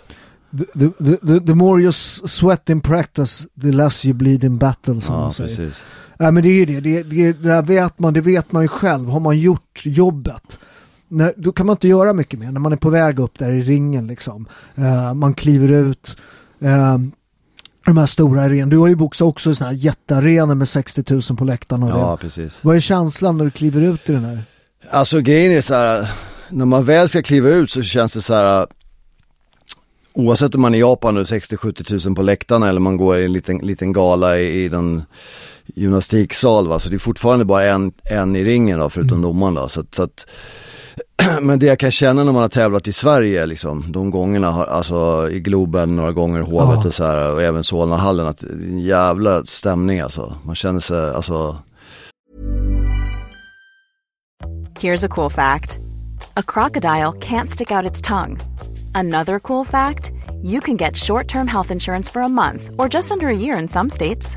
The, 0.58 0.88
the, 0.88 1.16
the, 1.16 1.40
the 1.46 1.54
more 1.54 1.82
you 1.82 1.92
sweat 1.92 2.70
in 2.70 2.80
practice, 2.80 3.46
the 3.62 3.72
less 3.72 4.04
you 4.06 4.14
bleed 4.14 4.44
in 4.44 4.58
battle 4.58 5.00
som 5.00 5.14
Ja, 5.14 5.20
man 5.20 5.32
säger. 5.32 5.48
precis. 5.48 5.84
Ja, 6.18 6.30
men 6.30 6.42
det 6.42 6.48
är 6.48 6.52
ju 6.54 6.64
det. 6.64 6.80
Det, 6.80 7.02
det, 7.02 7.32
det 7.32 7.48
där 7.48 7.62
vet 7.62 7.98
man, 7.98 8.12
det 8.14 8.20
vet 8.20 8.52
man 8.52 8.62
ju 8.62 8.68
själv. 8.68 9.08
Har 9.08 9.20
man 9.20 9.38
gjort 9.38 9.82
jobbet, 9.84 10.58
när, 11.08 11.32
då 11.36 11.52
kan 11.52 11.66
man 11.66 11.74
inte 11.74 11.88
göra 11.88 12.12
mycket 12.12 12.40
mer. 12.40 12.52
När 12.52 12.60
man 12.60 12.72
är 12.72 12.76
på 12.76 12.90
väg 12.90 13.18
upp 13.18 13.38
där 13.38 13.52
i 13.52 13.60
ringen 13.62 14.06
liksom. 14.06 14.46
Eh, 14.74 15.14
man 15.14 15.34
kliver 15.34 15.72
ut. 15.72 16.16
eh, 16.60 16.98
de 17.90 17.98
här 18.00 18.06
stora 18.06 18.42
arenorna. 18.42 18.70
Du 18.70 18.78
har 18.78 18.88
ju 18.88 18.94
boxat 18.94 19.26
också 19.28 19.50
i 19.50 19.54
sådana 19.54 19.72
här 19.72 19.78
jättearenor 19.78 20.54
med 20.54 20.68
60 20.68 21.04
000 21.08 21.22
på 21.38 21.44
läktarna. 21.44 21.86
och 21.86 21.92
Ja, 22.00 22.10
det. 22.10 22.26
precis. 22.26 22.64
Vad 22.64 22.76
är 22.76 22.80
känslan 22.80 23.36
när 23.36 23.44
du 23.44 23.50
kliver 23.50 23.80
ut 23.80 24.08
i 24.10 24.12
den 24.12 24.24
här? 24.24 24.42
Alltså 24.90 25.20
grejen 25.20 25.52
är 25.52 25.60
så 25.60 25.74
här, 25.74 26.10
när 26.48 26.64
man 26.64 26.84
väl 26.84 27.08
ska 27.08 27.22
kliva 27.22 27.48
ut 27.48 27.70
så 27.70 27.82
känns 27.82 28.12
det 28.12 28.22
så 28.22 28.34
här. 28.34 28.66
Oavsett 30.12 30.54
om 30.54 30.60
man 30.60 30.74
är 30.74 30.78
i 30.78 30.80
Japan 30.80 31.16
och 31.16 31.24
60-70 31.24 31.84
tusen 31.84 32.14
på 32.14 32.22
läktarna 32.22 32.68
eller 32.68 32.80
man 32.80 32.96
går 32.96 33.18
i 33.18 33.24
en 33.24 33.32
liten, 33.32 33.58
liten 33.58 33.92
gala 33.92 34.38
i, 34.38 34.64
i 34.64 34.68
den 34.68 35.02
gymnastiksal 35.74 36.68
va, 36.68 36.78
så 36.78 36.88
det 36.88 36.96
är 36.96 36.98
fortfarande 36.98 37.44
bara 37.44 37.64
en, 37.64 37.92
en 38.10 38.36
i 38.36 38.44
ringen 38.44 38.78
då, 38.78 38.90
förutom 38.90 39.22
domaren 39.22 39.54
då. 39.54 39.68
Så, 39.68 39.84
så 39.90 40.02
att, 40.02 40.26
men 41.42 41.58
det 41.58 41.66
jag 41.66 41.78
kan 41.78 41.90
känna 41.90 42.24
när 42.24 42.32
man 42.32 42.42
har 42.42 42.48
tävlat 42.48 42.88
i 42.88 42.92
Sverige 42.92 43.46
liksom, 43.46 43.84
de 43.88 44.10
gångerna, 44.10 44.50
har, 44.50 44.64
alltså 44.64 45.28
i 45.30 45.40
Globen 45.40 45.96
några 45.96 46.12
gånger, 46.12 46.40
Hovet 46.40 46.78
Ja. 46.82 46.88
och 46.88 46.94
så 46.94 47.04
här 47.04 47.32
och 47.32 47.42
även 47.42 47.64
Solnahallen, 47.64 48.26
att 48.26 48.42
en 48.42 48.78
jävla 48.78 49.44
stämning 49.44 50.00
alltså. 50.00 50.34
Man 50.44 50.54
känner 50.54 50.80
sig, 50.80 51.10
alltså, 51.14 51.58
Here's 54.80 55.04
a 55.04 55.08
cool 55.08 55.30
fact 55.30 55.78
a 56.36 56.42
crocodile 56.42 57.12
can't 57.20 57.50
stick 57.50 57.70
out 57.70 57.90
its 57.90 58.00
tongue. 58.02 58.38
Another 58.94 59.38
cool 59.38 59.64
fact 59.66 60.10
you 60.42 60.60
can 60.60 60.76
get 60.76 60.96
short 60.96 61.28
term 61.28 61.46
health 61.48 61.70
insurance 61.70 62.12
for 62.12 62.22
a 62.22 62.28
month 62.28 62.70
or 62.78 62.88
just 62.94 63.10
under 63.10 63.28
a 63.28 63.36
year 63.36 63.58
in 63.62 63.68
some 63.68 63.90
states. 63.90 64.36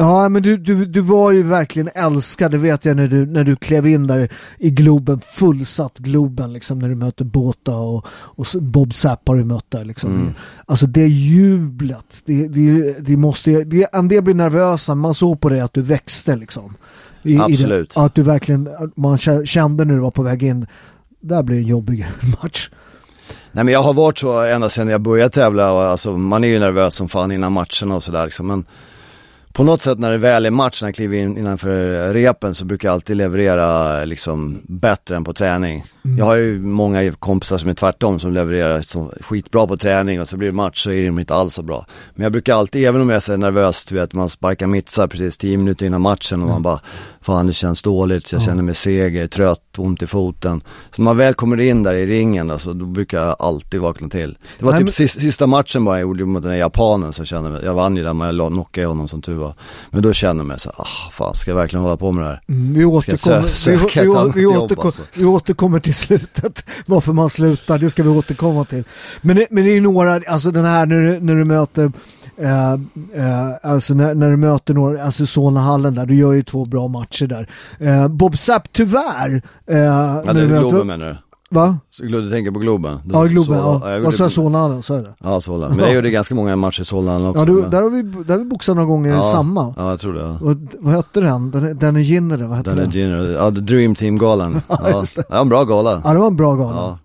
Ja, 0.00 0.28
men 0.28 0.42
du, 0.42 0.56
du, 0.56 0.86
du 0.86 1.00
var 1.00 1.32
ju 1.32 1.42
verkligen 1.42 1.88
älskad, 1.94 2.50
det 2.50 2.58
vet 2.58 2.84
jag 2.84 2.96
när 2.96 3.08
du, 3.08 3.26
när 3.26 3.44
du 3.44 3.56
klev 3.56 3.86
in 3.86 4.06
där 4.06 4.28
i 4.58 4.70
Globen, 4.70 5.20
fullsatt 5.34 5.98
Globen, 5.98 6.52
liksom 6.52 6.78
när 6.78 6.88
du 6.88 6.94
mötte 6.94 7.24
Båta 7.24 7.76
och, 7.76 8.06
och 8.10 8.46
Bob 8.60 8.94
Sapp 8.94 9.28
har 9.28 9.36
du 9.36 9.44
mött 9.44 9.64
där 9.68 9.84
liksom. 9.84 10.34
Alltså 10.66 10.86
det 10.86 11.06
jublet, 11.08 12.22
det, 12.24 12.48
det, 12.48 12.96
det 13.00 13.16
måste 13.16 13.64
det, 13.64 13.88
en 13.92 14.08
del 14.08 14.22
blir 14.22 14.34
nervösa, 14.34 14.94
man 14.94 15.14
såg 15.14 15.40
på 15.40 15.48
dig 15.48 15.60
att 15.60 15.74
du 15.74 15.82
växte 15.82 16.36
liksom. 16.36 16.74
I, 17.22 17.32
I 17.34 17.38
Absolut. 17.40 17.94
det, 17.94 18.00
att 18.00 18.14
du 18.14 18.22
verkligen, 18.22 18.68
man 18.96 19.16
kä- 19.16 19.44
kände 19.44 19.84
när 19.84 19.94
du 19.94 20.00
var 20.00 20.10
på 20.10 20.22
väg 20.22 20.42
in, 20.42 20.66
där 21.20 21.42
blir 21.42 21.56
en 21.56 21.66
jobbig 21.66 22.06
match. 22.42 22.70
Nej 23.52 23.64
men 23.64 23.74
jag 23.74 23.82
har 23.82 23.94
varit 23.94 24.18
så 24.18 24.40
ända 24.40 24.68
sedan 24.68 24.88
jag 24.88 25.00
började 25.00 25.30
tävla 25.30 25.90
alltså 25.90 26.16
man 26.16 26.44
är 26.44 26.48
ju 26.48 26.58
nervös 26.58 26.94
som 26.94 27.08
fan 27.08 27.32
innan 27.32 27.52
matcherna 27.52 27.94
och 27.94 28.02
sådär 28.02 28.24
liksom. 28.24 28.46
Men 28.46 28.64
på 29.52 29.64
något 29.64 29.80
sätt 29.80 29.98
när 29.98 30.10
det 30.10 30.18
väl 30.18 30.46
är 30.46 30.50
match, 30.50 30.82
när 30.82 30.88
jag 30.88 30.94
kliver 30.94 31.16
in 31.18 31.38
innanför 31.38 32.12
repen 32.14 32.54
så 32.54 32.64
brukar 32.64 32.88
jag 32.88 32.92
alltid 32.94 33.16
leverera 33.16 34.04
liksom 34.04 34.60
bättre 34.68 35.16
än 35.16 35.24
på 35.24 35.32
träning. 35.32 35.84
Jag 36.18 36.24
har 36.24 36.34
ju 36.36 36.58
många 36.58 37.12
kompisar 37.12 37.58
som 37.58 37.68
är 37.70 37.74
tvärtom 37.74 38.20
som 38.20 38.32
levererar 38.32 38.82
så 38.82 39.12
skitbra 39.20 39.66
på 39.66 39.76
träning 39.76 40.20
och 40.20 40.28
så 40.28 40.36
blir 40.36 40.48
det 40.48 40.54
match 40.54 40.82
så 40.84 40.90
är 40.90 41.06
de 41.06 41.18
inte 41.18 41.34
alls 41.34 41.54
så 41.54 41.62
bra. 41.62 41.86
Men 42.14 42.22
jag 42.22 42.32
brukar 42.32 42.54
alltid, 42.54 42.84
även 42.84 43.00
om 43.00 43.08
jag 43.08 43.16
är 43.16 43.20
så 43.20 43.36
nervös, 43.36 43.84
du 43.84 43.94
vet 43.94 44.14
man 44.14 44.28
sparkar 44.28 44.66
mittsar 44.66 45.06
precis 45.06 45.38
10 45.38 45.56
minuter 45.56 45.86
innan 45.86 46.00
matchen 46.02 46.42
och 46.42 46.48
man 46.48 46.62
bara 46.62 46.80
Fan 47.20 47.46
det 47.46 47.52
känns 47.52 47.82
dåligt, 47.82 48.32
jag 48.32 48.42
känner 48.42 48.62
mig 48.62 48.74
seg, 48.74 49.16
jag 49.16 49.22
är 49.24 49.26
trött, 49.28 49.60
ont 49.78 50.02
i 50.02 50.06
foten. 50.06 50.60
Så 50.90 51.02
när 51.02 51.04
man 51.04 51.16
väl 51.16 51.34
kommer 51.34 51.60
in 51.60 51.82
där 51.82 51.94
i 51.94 52.06
ringen 52.06 52.50
alltså, 52.50 52.72
då 52.74 52.86
brukar 52.86 53.22
jag 53.22 53.36
alltid 53.38 53.80
vakna 53.80 54.08
till. 54.08 54.38
Det 54.58 54.64
var 54.64 54.72
Nej, 54.72 54.80
typ 54.80 54.98
men- 54.98 55.08
sista, 55.08 55.46
matchen 55.46 55.84
bara 55.84 55.94
jag 55.96 56.02
gjorde 56.02 56.24
mot 56.24 56.42
den 56.42 56.52
här 56.52 56.58
japanen 56.58 57.12
så 57.12 57.20
jag 57.20 57.26
kände 57.28 57.60
jag 57.64 57.74
vann 57.74 57.96
ju 57.96 58.02
där 58.02 58.14
men 58.14 58.36
jag 58.36 58.52
knockade 58.52 58.86
honom 58.86 59.08
som 59.08 59.22
tur 59.22 59.34
var. 59.38 59.54
Men 59.90 60.02
då 60.02 60.12
jag 60.38 60.46
mig 60.46 60.60
så 60.60 60.70
ah 60.70 61.10
fan 61.12 61.34
ska 61.34 61.50
jag 61.50 61.56
verkligen 61.56 61.82
hålla 61.82 61.96
på 61.96 62.12
med 62.12 62.24
det 62.24 62.28
här? 62.28 62.40
Mm, 62.48 62.72
vi, 62.72 62.84
återkommer, 62.84 63.40
sö- 63.42 63.46
söka 63.54 63.80
vi, 64.02 64.08
ett 64.08 64.14
vi, 64.14 64.18
annat 64.18 64.36
vi, 64.36 64.42
jobb, 64.42 64.56
återkom, 64.56 64.86
alltså. 64.86 65.02
vi 65.14 65.24
återkommer 65.24 65.80
till 65.80 65.94
slutet, 65.94 66.64
varför 66.86 67.12
man 67.12 67.30
slutar, 67.30 67.78
det 67.78 67.90
ska 67.90 68.02
vi 68.02 68.08
återkomma 68.08 68.64
till. 68.64 68.84
Men 69.20 69.36
det, 69.36 69.46
men 69.50 69.64
det 69.64 69.70
är 69.76 69.80
några, 69.80 70.20
alltså 70.26 70.50
den 70.50 70.64
här 70.64 70.86
när 70.86 71.02
du, 71.02 71.20
när 71.20 71.34
du 71.34 71.44
möter 71.44 71.92
eh, 72.38 72.72
eh, 72.72 73.50
alltså 73.62 73.94
när, 73.94 74.14
när 74.14 74.30
du 74.30 74.36
möter 74.36 74.74
några, 74.74 75.04
alltså 75.04 75.26
Solnahallen 75.26 75.94
där, 75.94 76.06
du 76.06 76.14
gör 76.14 76.32
ju 76.32 76.42
två 76.42 76.64
bra 76.64 76.88
matcher 76.88 77.26
där. 77.26 77.48
Eh, 77.80 78.08
Bob 78.08 78.38
Sapp 78.38 78.72
tyvärr. 78.72 79.42
Eh, 79.66 79.76
Ja 79.78 80.22
det 80.32 80.40
är 80.40 80.46
Globen 80.46 80.86
menar 80.86 81.06
du? 81.08 81.16
Va? 81.50 81.78
Så 81.90 82.02
Du 82.02 82.30
tänker 82.30 82.50
på 82.50 82.58
Globen? 82.58 82.98
Ja, 83.12 83.24
Globen, 83.24 83.58
ja. 83.58 83.80
jag 83.84 83.92
jag, 83.92 84.04
gjorde- 84.12 84.30
Solnahallen, 84.30 84.82
så 84.82 84.94
är 84.94 85.02
det. 85.02 85.14
Ja, 85.18 85.40
Solna. 85.40 85.68
Men 85.68 85.78
jag 85.78 85.94
gjorde 85.94 86.10
ganska 86.10 86.34
många 86.34 86.56
matcher 86.56 86.80
i 86.82 86.84
Solna 86.84 87.28
också. 87.30 87.40
Ja, 87.40 87.44
du, 87.46 87.52
men- 87.52 87.70
där 87.70 87.82
har 87.82 87.90
vi, 87.90 88.02
där 88.02 88.34
har 88.34 88.38
vi 88.38 88.44
boxat 88.44 88.76
några 88.76 88.86
gånger 88.88 89.10
ja, 89.10 89.22
samma. 89.22 89.74
Ja, 89.76 89.90
jag 89.90 90.00
tror 90.00 90.12
det. 90.14 90.20
Ja. 90.20 90.38
Och, 90.50 90.56
vad 90.78 90.94
hette 90.94 91.20
den? 91.20 91.50
Den, 91.50 91.78
den 91.78 91.96
är 91.96 92.00
Ginner, 92.00 92.38
vad 92.42 92.56
hette 92.56 92.70
Den 92.70 92.76
den? 92.76 92.88
är 92.88 92.92
Gino, 92.92 93.24
ja, 93.32 93.50
The 93.50 93.60
Dream 93.60 93.94
Team-galan. 93.94 94.60
Ja, 94.68 94.98
just 95.00 95.16
det. 95.16 95.24
ja, 95.28 95.40
en 95.40 95.48
bra 95.48 95.64
gala. 95.64 96.00
Ja, 96.04 96.12
det 96.12 96.18
var 96.18 96.26
en 96.26 96.36
bra 96.36 96.54
gala. 96.54 96.76
Ja, 96.76 96.98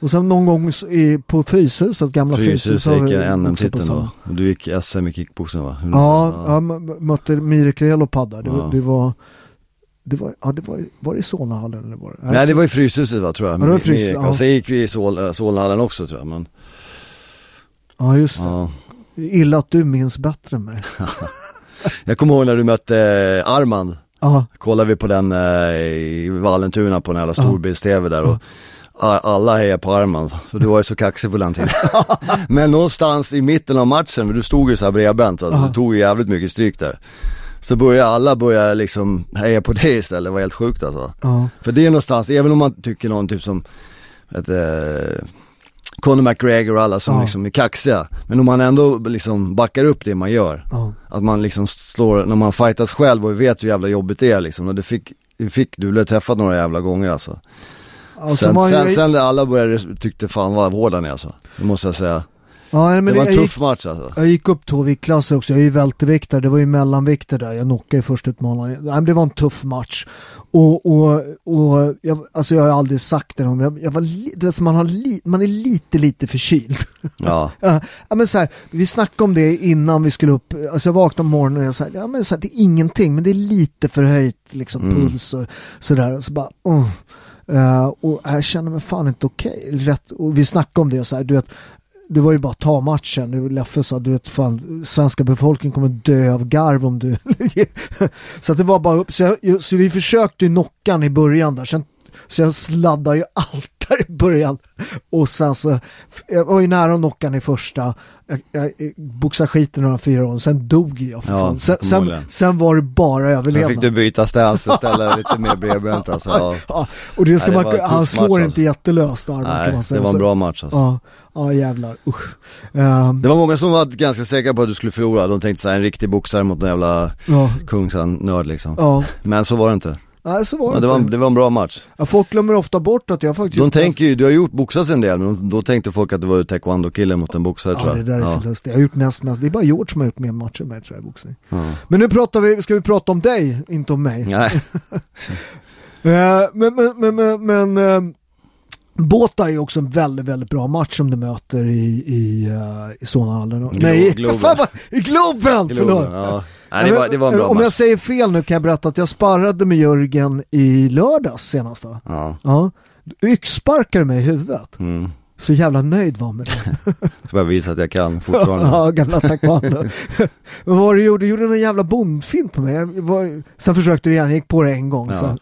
Och 0.00 0.10
sen 0.10 0.28
någon 0.28 0.46
gång 0.46 0.68
i, 0.90 1.18
på 1.26 1.42
Fryshuset, 1.42 2.10
gamla 2.10 2.36
Fryshuset 2.36 2.70
Fryshuset. 2.82 3.02
gick 3.02 3.12
jag 3.18 3.38
NM-titeln 3.38 3.86
då. 3.86 4.08
Och 4.22 4.34
du 4.34 4.48
gick 4.48 4.68
SM 4.82 5.06
i 5.08 5.12
kickboxning 5.12 5.62
va? 5.64 5.76
Ja, 5.92 6.34
ja. 6.46 6.56
m- 6.56 6.90
mötte 6.98 7.32
Mirek 7.36 7.82
Relopad 7.82 8.30
där. 8.30 8.42
Det, 8.42 8.50
var- 8.50 8.58
Ja. 8.58 8.68
det 8.72 8.80
var, 8.80 9.12
det 10.08 10.16
var, 10.16 10.34
ja 10.44 10.52
det 10.52 10.68
var, 10.68 10.80
var 11.00 11.14
det 11.14 11.22
Solnahallen 11.22 11.84
eller 11.86 11.96
var 11.96 12.10
det? 12.20 12.30
Nej 12.32 12.46
det 12.46 12.54
var 12.54 12.64
i 12.64 12.68
Fryshuset 12.68 13.20
va 13.22 13.32
tror 13.32 13.48
jag. 13.50 13.60
Ja, 13.60 13.64
det 13.64 13.70
var 13.72 13.78
Frys- 13.78 14.12
ja. 14.12 14.32
Sen 14.34 14.46
gick 14.48 14.68
vi 14.70 14.82
i 14.82 14.88
Sol, 14.88 15.18
äh, 15.18 15.32
Solnahallen 15.32 15.80
också 15.80 16.06
tror 16.06 16.18
jag. 16.18 16.26
Men, 16.26 16.48
Ja 17.98 18.16
just 18.16 18.38
det. 18.38 18.44
ja. 18.44 18.70
Illa 19.16 19.58
att 19.58 19.70
du 19.70 19.84
minns 19.84 20.18
bättre 20.18 20.56
än 20.56 20.64
mig. 20.64 20.82
Jag 22.04 22.18
kommer 22.18 22.34
ihåg 22.34 22.46
när 22.46 22.56
du 22.56 22.64
mötte 22.64 22.96
eh, 23.46 23.52
Armand. 23.52 23.96
Kollade 24.58 24.88
vi 24.88 24.96
på 24.96 25.06
den 25.06 25.32
eh, 25.32 25.38
i 25.76 26.28
Vallentuna 26.30 27.00
på 27.00 27.10
en 27.10 27.16
jävla 27.16 27.34
storbilds-tv 27.34 28.08
där 28.08 28.22
och 28.22 28.38
alla 29.00 29.56
hejar 29.56 29.78
på 29.78 29.92
Armand, 29.92 30.30
för 30.48 30.58
du 30.58 30.66
var 30.66 30.78
ju 30.78 30.84
så 30.84 30.96
kaxig 30.96 31.30
på 31.30 31.36
den 31.38 31.54
tiden. 31.54 31.68
Men 32.48 32.70
någonstans 32.70 33.32
i 33.32 33.42
mitten 33.42 33.78
av 33.78 33.86
matchen, 33.86 34.26
för 34.26 34.32
du 34.34 34.42
stod 34.42 34.70
ju 34.70 34.76
så 34.76 34.84
här 34.84 34.92
bredbent, 34.92 35.42
alltså, 35.42 35.66
du 35.68 35.74
tog 35.74 35.94
ju 35.94 36.00
jävligt 36.00 36.28
mycket 36.28 36.50
stryk 36.50 36.78
där. 36.78 36.98
Så 37.60 37.76
började 37.76 38.08
alla 38.08 38.36
börja 38.36 38.74
liksom 38.74 39.24
heja 39.34 39.62
på 39.62 39.72
dig 39.72 39.96
istället, 39.98 40.24
det 40.24 40.30
var 40.30 40.40
helt 40.40 40.54
sjukt 40.54 40.82
alltså. 40.82 41.12
ja. 41.22 41.48
För 41.60 41.72
det 41.72 41.86
är 41.86 41.90
någonstans, 41.90 42.30
även 42.30 42.52
om 42.52 42.58
man 42.58 42.74
tycker 42.82 43.08
någon 43.08 43.28
typ 43.28 43.42
som, 43.42 43.64
ett, 44.34 44.48
eh, 44.48 45.24
Conor 46.00 46.22
McGregor 46.22 46.76
och 46.76 46.82
alla 46.82 47.00
som 47.00 47.14
Ja. 47.14 47.20
liksom 47.20 47.46
är 47.46 47.50
kaxiga. 47.50 48.08
Men 48.26 48.40
om 48.40 48.46
man 48.46 48.60
ändå 48.60 48.98
liksom 48.98 49.54
backar 49.54 49.84
upp 49.84 50.04
det 50.04 50.14
man 50.14 50.30
gör. 50.30 50.64
Ja. 50.70 50.92
Att 51.08 51.22
man 51.22 51.42
liksom 51.42 51.66
slår, 51.66 52.24
när 52.24 52.36
man 52.36 52.52
fightas 52.52 52.92
själv 52.92 53.26
och 53.26 53.40
vet 53.40 53.62
hur 53.64 53.68
jävla 53.68 53.88
jobbigt 53.88 54.18
det 54.18 54.30
är 54.32 54.40
liksom. 54.40 54.68
Och 54.68 54.74
det 54.74 54.82
fick, 54.82 55.12
du 55.36 55.50
fick, 55.50 55.74
du 55.76 55.90
blev 55.90 56.04
träffad 56.04 56.38
några 56.38 56.56
jävla 56.56 56.80
gånger 56.80 57.08
alltså. 57.10 57.40
Alltså, 58.20 58.44
sen, 58.44 58.54
man, 58.54 58.68
sen, 58.68 58.90
sen 58.90 59.12
när 59.12 59.20
alla 59.20 59.46
började, 59.46 59.96
tyckte 59.96 60.28
fan 60.28 60.54
vad 60.54 60.72
hård 60.72 60.94
han 60.94 61.04
är 61.04 61.10
alltså. 61.10 61.34
Det 61.56 61.64
måste 61.64 61.88
jag 61.88 61.94
säga. 61.94 62.22
Ja, 62.70 62.88
men 63.00 63.04
det 63.04 63.12
var 63.12 63.26
en 63.26 63.34
tuff 63.34 63.56
gick, 63.56 63.60
match 63.60 63.86
alltså. 63.86 64.12
jag 64.16 64.26
gick 64.26 64.48
upp 64.48 64.66
två 64.66 64.82
viktklasser 64.82 65.36
också, 65.36 65.52
jag 65.52 65.60
är 65.60 65.64
ju 65.64 65.70
välterviktare, 65.70 66.40
det 66.40 66.48
var 66.48 66.58
ju 66.58 66.66
mellanvikter 66.66 67.38
där, 67.38 67.52
jag 67.52 67.64
knockade 67.66 67.98
i 67.98 68.02
första 68.02 68.30
utmanaren. 68.30 68.84
Nej, 68.84 68.94
men 68.94 69.04
det 69.04 69.12
var 69.12 69.22
en 69.22 69.30
tuff 69.30 69.64
match. 69.64 70.06
Och, 70.50 70.86
och, 70.86 71.22
och 71.44 71.94
jag, 72.02 72.26
alltså 72.32 72.54
jag 72.54 72.62
har 72.62 72.70
aldrig 72.70 73.00
sagt 73.00 73.36
det 73.36 73.44
någon, 73.44 73.60
jag, 73.60 73.78
jag 73.82 73.90
var 73.90 74.00
du 74.36 74.46
vet, 74.46 74.60
man, 74.60 74.74
har 74.74 74.84
li, 74.84 75.20
man 75.24 75.42
är 75.42 75.46
lite, 75.46 75.98
lite 75.98 76.26
förkyld. 76.26 76.76
Ja. 77.16 77.50
Ja, 77.60 77.80
men 78.14 78.26
så 78.26 78.38
här, 78.38 78.48
vi 78.70 78.86
snackade 78.86 79.24
om 79.24 79.34
det 79.34 79.56
innan 79.56 80.02
vi 80.02 80.10
skulle 80.10 80.32
upp, 80.32 80.54
alltså 80.72 80.88
jag 80.88 80.94
vaknade 80.94 81.16
på 81.26 81.30
morgonen 81.30 81.58
och 81.58 81.64
jag 81.64 81.74
sa, 81.74 81.86
ja 81.94 82.06
men 82.06 82.24
så 82.24 82.34
här, 82.34 82.42
det 82.42 82.48
är 82.48 82.62
ingenting, 82.62 83.14
men 83.14 83.24
det 83.24 83.30
är 83.30 83.34
lite 83.34 83.88
förhöjt 83.88 84.36
liksom 84.50 84.82
Mm. 84.82 84.96
puls 84.96 85.34
och 85.34 85.46
sådär. 85.80 86.16
Och 86.16 86.24
så 86.24 86.32
bara, 86.32 86.48
oh. 86.62 86.88
Eh, 87.52 87.86
och 87.86 88.20
jag 88.24 88.44
känner 88.44 88.70
mig 88.70 88.80
fan 88.80 89.08
inte 89.08 89.26
okej. 89.26 89.68
Rätt, 89.72 90.10
och 90.10 90.38
vi 90.38 90.44
snackade 90.44 90.82
om 90.82 90.90
det 90.90 91.00
och 91.00 91.06
så 91.06 91.16
här, 91.16 91.24
du 91.24 91.34
vet, 91.34 91.46
det 92.08 92.20
var 92.20 92.32
ju 92.32 92.38
bara 92.38 92.52
att 92.52 92.58
ta 92.58 92.80
matchen. 92.80 93.48
Leffe 93.48 93.84
sa, 93.84 93.98
du 93.98 94.10
vet 94.10 94.28
fan, 94.28 94.82
svenska 94.86 95.24
befolkningen 95.24 95.74
kommer 95.74 95.88
dö 95.88 96.32
av 96.32 96.44
garv 96.44 96.86
om 96.86 96.98
du... 96.98 97.16
så 98.40 98.52
att 98.52 98.58
det 98.58 98.64
var 98.64 98.78
bara 98.78 98.96
upp, 98.96 99.12
så, 99.12 99.36
jag, 99.42 99.62
så 99.62 99.76
vi 99.76 99.90
försökte 99.90 100.44
ju 100.44 100.50
knocka 100.50 101.04
i 101.04 101.10
början 101.10 101.54
där, 101.54 101.64
sen, 101.64 101.84
så 102.28 102.42
jag 102.42 102.54
sladdade 102.54 103.16
ju 103.16 103.24
allt 103.34 103.77
där 103.88 104.00
i 104.08 104.12
början. 104.12 104.58
Och 105.12 105.28
sen 105.28 105.54
så, 105.54 105.80
jag 106.28 106.44
var 106.44 106.60
ju 106.60 106.66
nära 106.66 106.94
att 106.94 107.00
knocka 107.00 107.36
i 107.36 107.40
första, 107.40 107.94
jag, 108.26 108.40
jag, 108.52 108.64
jag 108.78 108.92
boxade 108.96 109.48
skiten 109.48 109.82
några 109.82 109.98
fyra 109.98 110.26
år, 110.26 110.38
sen 110.38 110.68
dog 110.68 111.00
jag 111.02 111.24
för 111.24 111.32
Ja. 111.32 111.54
Sen, 111.58 111.76
sen, 111.80 112.16
sen 112.28 112.58
var 112.58 112.76
det 112.76 112.82
bara 112.82 113.24
Sen 113.28 113.38
överlevnad. 113.38 113.70
fick 113.70 113.80
du 113.80 113.90
byta 113.90 114.26
stance 114.26 114.78
dig 114.82 115.16
lite 115.16 115.38
mer 115.38 115.56
bredbent 115.56 116.08
alltså. 116.08 116.30
Ja. 116.30 116.54
Ja, 116.68 116.86
och 117.16 117.24
det 117.24 117.38
ska 117.40 117.50
Nej, 117.50 117.58
det 117.64 117.64
man, 117.70 117.80
en 117.80 117.90
han 117.90 118.06
slår 118.06 118.22
match, 118.28 118.36
inte 118.36 118.44
alltså. 118.44 118.60
jättelöst 118.60 119.28
armen 119.28 119.44
kan 119.44 119.54
Nej, 119.56 119.72
man 119.72 119.84
säga. 119.84 120.00
det 120.00 120.04
var 120.04 120.12
en 120.12 120.18
bra 120.18 120.34
match 120.34 120.64
alltså. 120.64 120.78
Ja, 120.78 120.98
ja 121.34 121.52
jävlar, 121.52 121.96
usch. 122.06 122.28
Ehm, 122.72 123.22
Det 123.22 123.28
var 123.28 123.36
många 123.36 123.56
som 123.56 123.72
var 123.72 123.84
ganska 123.86 124.24
säkra 124.24 124.54
på 124.54 124.62
att 124.62 124.68
du 124.68 124.74
skulle 124.74 124.92
förlora, 124.92 125.26
de 125.26 125.40
tänkte 125.40 125.62
såhär 125.62 125.76
en 125.76 125.82
riktig 125.82 126.08
boxare 126.10 126.42
mot 126.44 126.62
en 126.62 126.68
jävla 126.68 127.12
ja, 127.26 127.50
kungsnörd 127.66 128.46
liksom. 128.46 128.74
ja. 128.78 129.04
Men 129.22 129.44
så 129.44 129.56
var 129.56 129.68
det 129.68 129.74
inte. 129.74 129.98
Nej, 130.28 130.46
så 130.46 130.56
var 130.56 130.74
det 130.74 130.80
det, 130.80 130.86
var, 130.86 130.98
det 130.98 131.16
var 131.16 131.26
en 131.26 131.34
bra 131.34 131.50
match. 131.50 131.80
Ja, 131.96 132.06
folk 132.06 132.30
glömmer 132.30 132.54
ofta 132.54 132.80
bort 132.80 133.10
att 133.10 133.22
jag 133.22 133.36
faktiskt... 133.36 133.58
De 133.58 133.70
tänker 133.70 134.04
ju, 134.04 134.14
du 134.14 134.24
har 134.24 134.30
gjort 134.30 134.50
boxats 134.50 134.90
en 134.90 135.00
del, 135.00 135.18
men 135.18 135.48
då 135.48 135.62
tänkte 135.62 135.92
folk 135.92 136.12
att 136.12 136.20
det 136.20 136.26
var 136.26 136.42
taekwondo-kille 136.42 137.16
mot 137.16 137.34
en 137.34 137.42
boxare 137.42 137.72
Ja, 137.72 137.80
tror 137.80 137.92
det 137.92 137.98
jag. 137.98 138.06
där 138.06 138.20
är 138.20 138.26
så 138.26 138.40
ja. 138.44 138.48
lustigt. 138.48 138.66
Jag 138.66 138.74
har 138.74 138.82
gjort 138.82 138.94
näst 138.94 139.22
mest. 139.22 139.40
Det 139.40 139.46
är 139.46 139.50
bara 139.50 139.64
George 139.64 139.92
som 139.92 140.00
har 140.00 140.06
gjort 140.06 140.18
mer 140.18 140.32
matcher 140.32 140.62
än 140.62 140.68
mig 140.68 140.80
tror 140.80 140.96
jag 140.96 141.02
i 141.02 141.06
boxning. 141.06 141.36
Ja. 141.48 141.64
Men 141.88 142.00
nu 142.00 142.08
pratar 142.08 142.40
vi, 142.40 142.62
ska 142.62 142.74
vi 142.74 142.80
prata 142.80 143.12
om 143.12 143.20
dig, 143.20 143.62
inte 143.68 143.92
om 143.92 144.02
mig. 144.02 144.24
Nej, 144.24 144.62
Eh, 146.02 146.48
men, 146.52 146.74
men, 146.74 146.94
men, 146.96 147.14
men, 147.14 147.44
men 147.74 147.76
eh, 147.76 148.14
Båta 148.98 149.50
är 149.50 149.58
också 149.58 149.80
en 149.80 149.90
väldigt, 149.90 150.26
väldigt 150.26 150.50
bra 150.50 150.66
match 150.66 150.96
som 150.96 151.10
du 151.10 151.16
möter 151.16 151.64
i, 151.64 152.04
i, 152.06 152.48
uh, 152.50 152.92
i 153.00 153.06
Solnahallen. 153.06 153.70
Nej, 153.72 154.10
Globen. 154.10 154.38
fan, 154.56 154.66
i 154.90 155.00
Globen! 155.00 155.68
Förlåt. 155.68 156.08
ja. 156.12 156.44
Nej, 156.70 156.90
det, 156.90 156.96
var, 156.96 157.08
det 157.08 157.16
var 157.16 157.32
en 157.32 157.38
bra 157.38 157.46
Om 157.46 157.56
match. 157.56 157.62
jag 157.62 157.72
säger 157.72 157.96
fel 157.96 158.32
nu 158.32 158.42
kan 158.42 158.54
jag 158.54 158.62
berätta 158.62 158.88
att 158.88 158.98
jag 158.98 159.08
sparrade 159.08 159.64
med 159.64 159.78
Jörgen 159.78 160.44
i 160.50 160.88
lördags 160.88 161.48
senast. 161.48 161.82
Då. 161.82 162.00
Ja. 162.04 162.36
Ja. 162.42 162.70
Yxsparkade 163.22 164.04
mig 164.04 164.18
i 164.18 164.22
huvudet. 164.22 164.78
Mm. 164.78 165.10
Så 165.36 165.52
jävla 165.52 165.82
nöjd 165.82 166.16
var 166.16 166.32
med 166.32 166.46
det. 166.46 166.92
Ska 167.26 167.36
bara 167.36 167.44
visa 167.44 167.70
att 167.70 167.78
jag 167.78 167.90
kan 167.90 168.20
fortfarande. 168.20 168.66
ja, 168.76 168.90
gamla 168.90 169.20
taekwondo. 169.20 169.84
Vad 170.64 170.76
var 170.76 170.94
det 170.94 171.00
du 171.00 171.04
gjorde? 171.04 171.26
Du 171.26 171.30
gjorde 171.30 171.44
en 171.44 171.60
jävla 171.60 171.82
bondfint 171.82 172.52
på 172.52 172.62
mig. 172.62 172.74
Jag 172.74 172.86
var... 172.86 173.42
Sen 173.58 173.74
försökte 173.74 174.08
du 174.08 174.12
igen, 174.12 174.26
jag 174.26 174.34
gick 174.34 174.48
på 174.48 174.62
det 174.62 174.72
en 174.72 174.88
gång. 174.90 175.10
Ja. 175.10 175.20
Sen... 175.20 175.38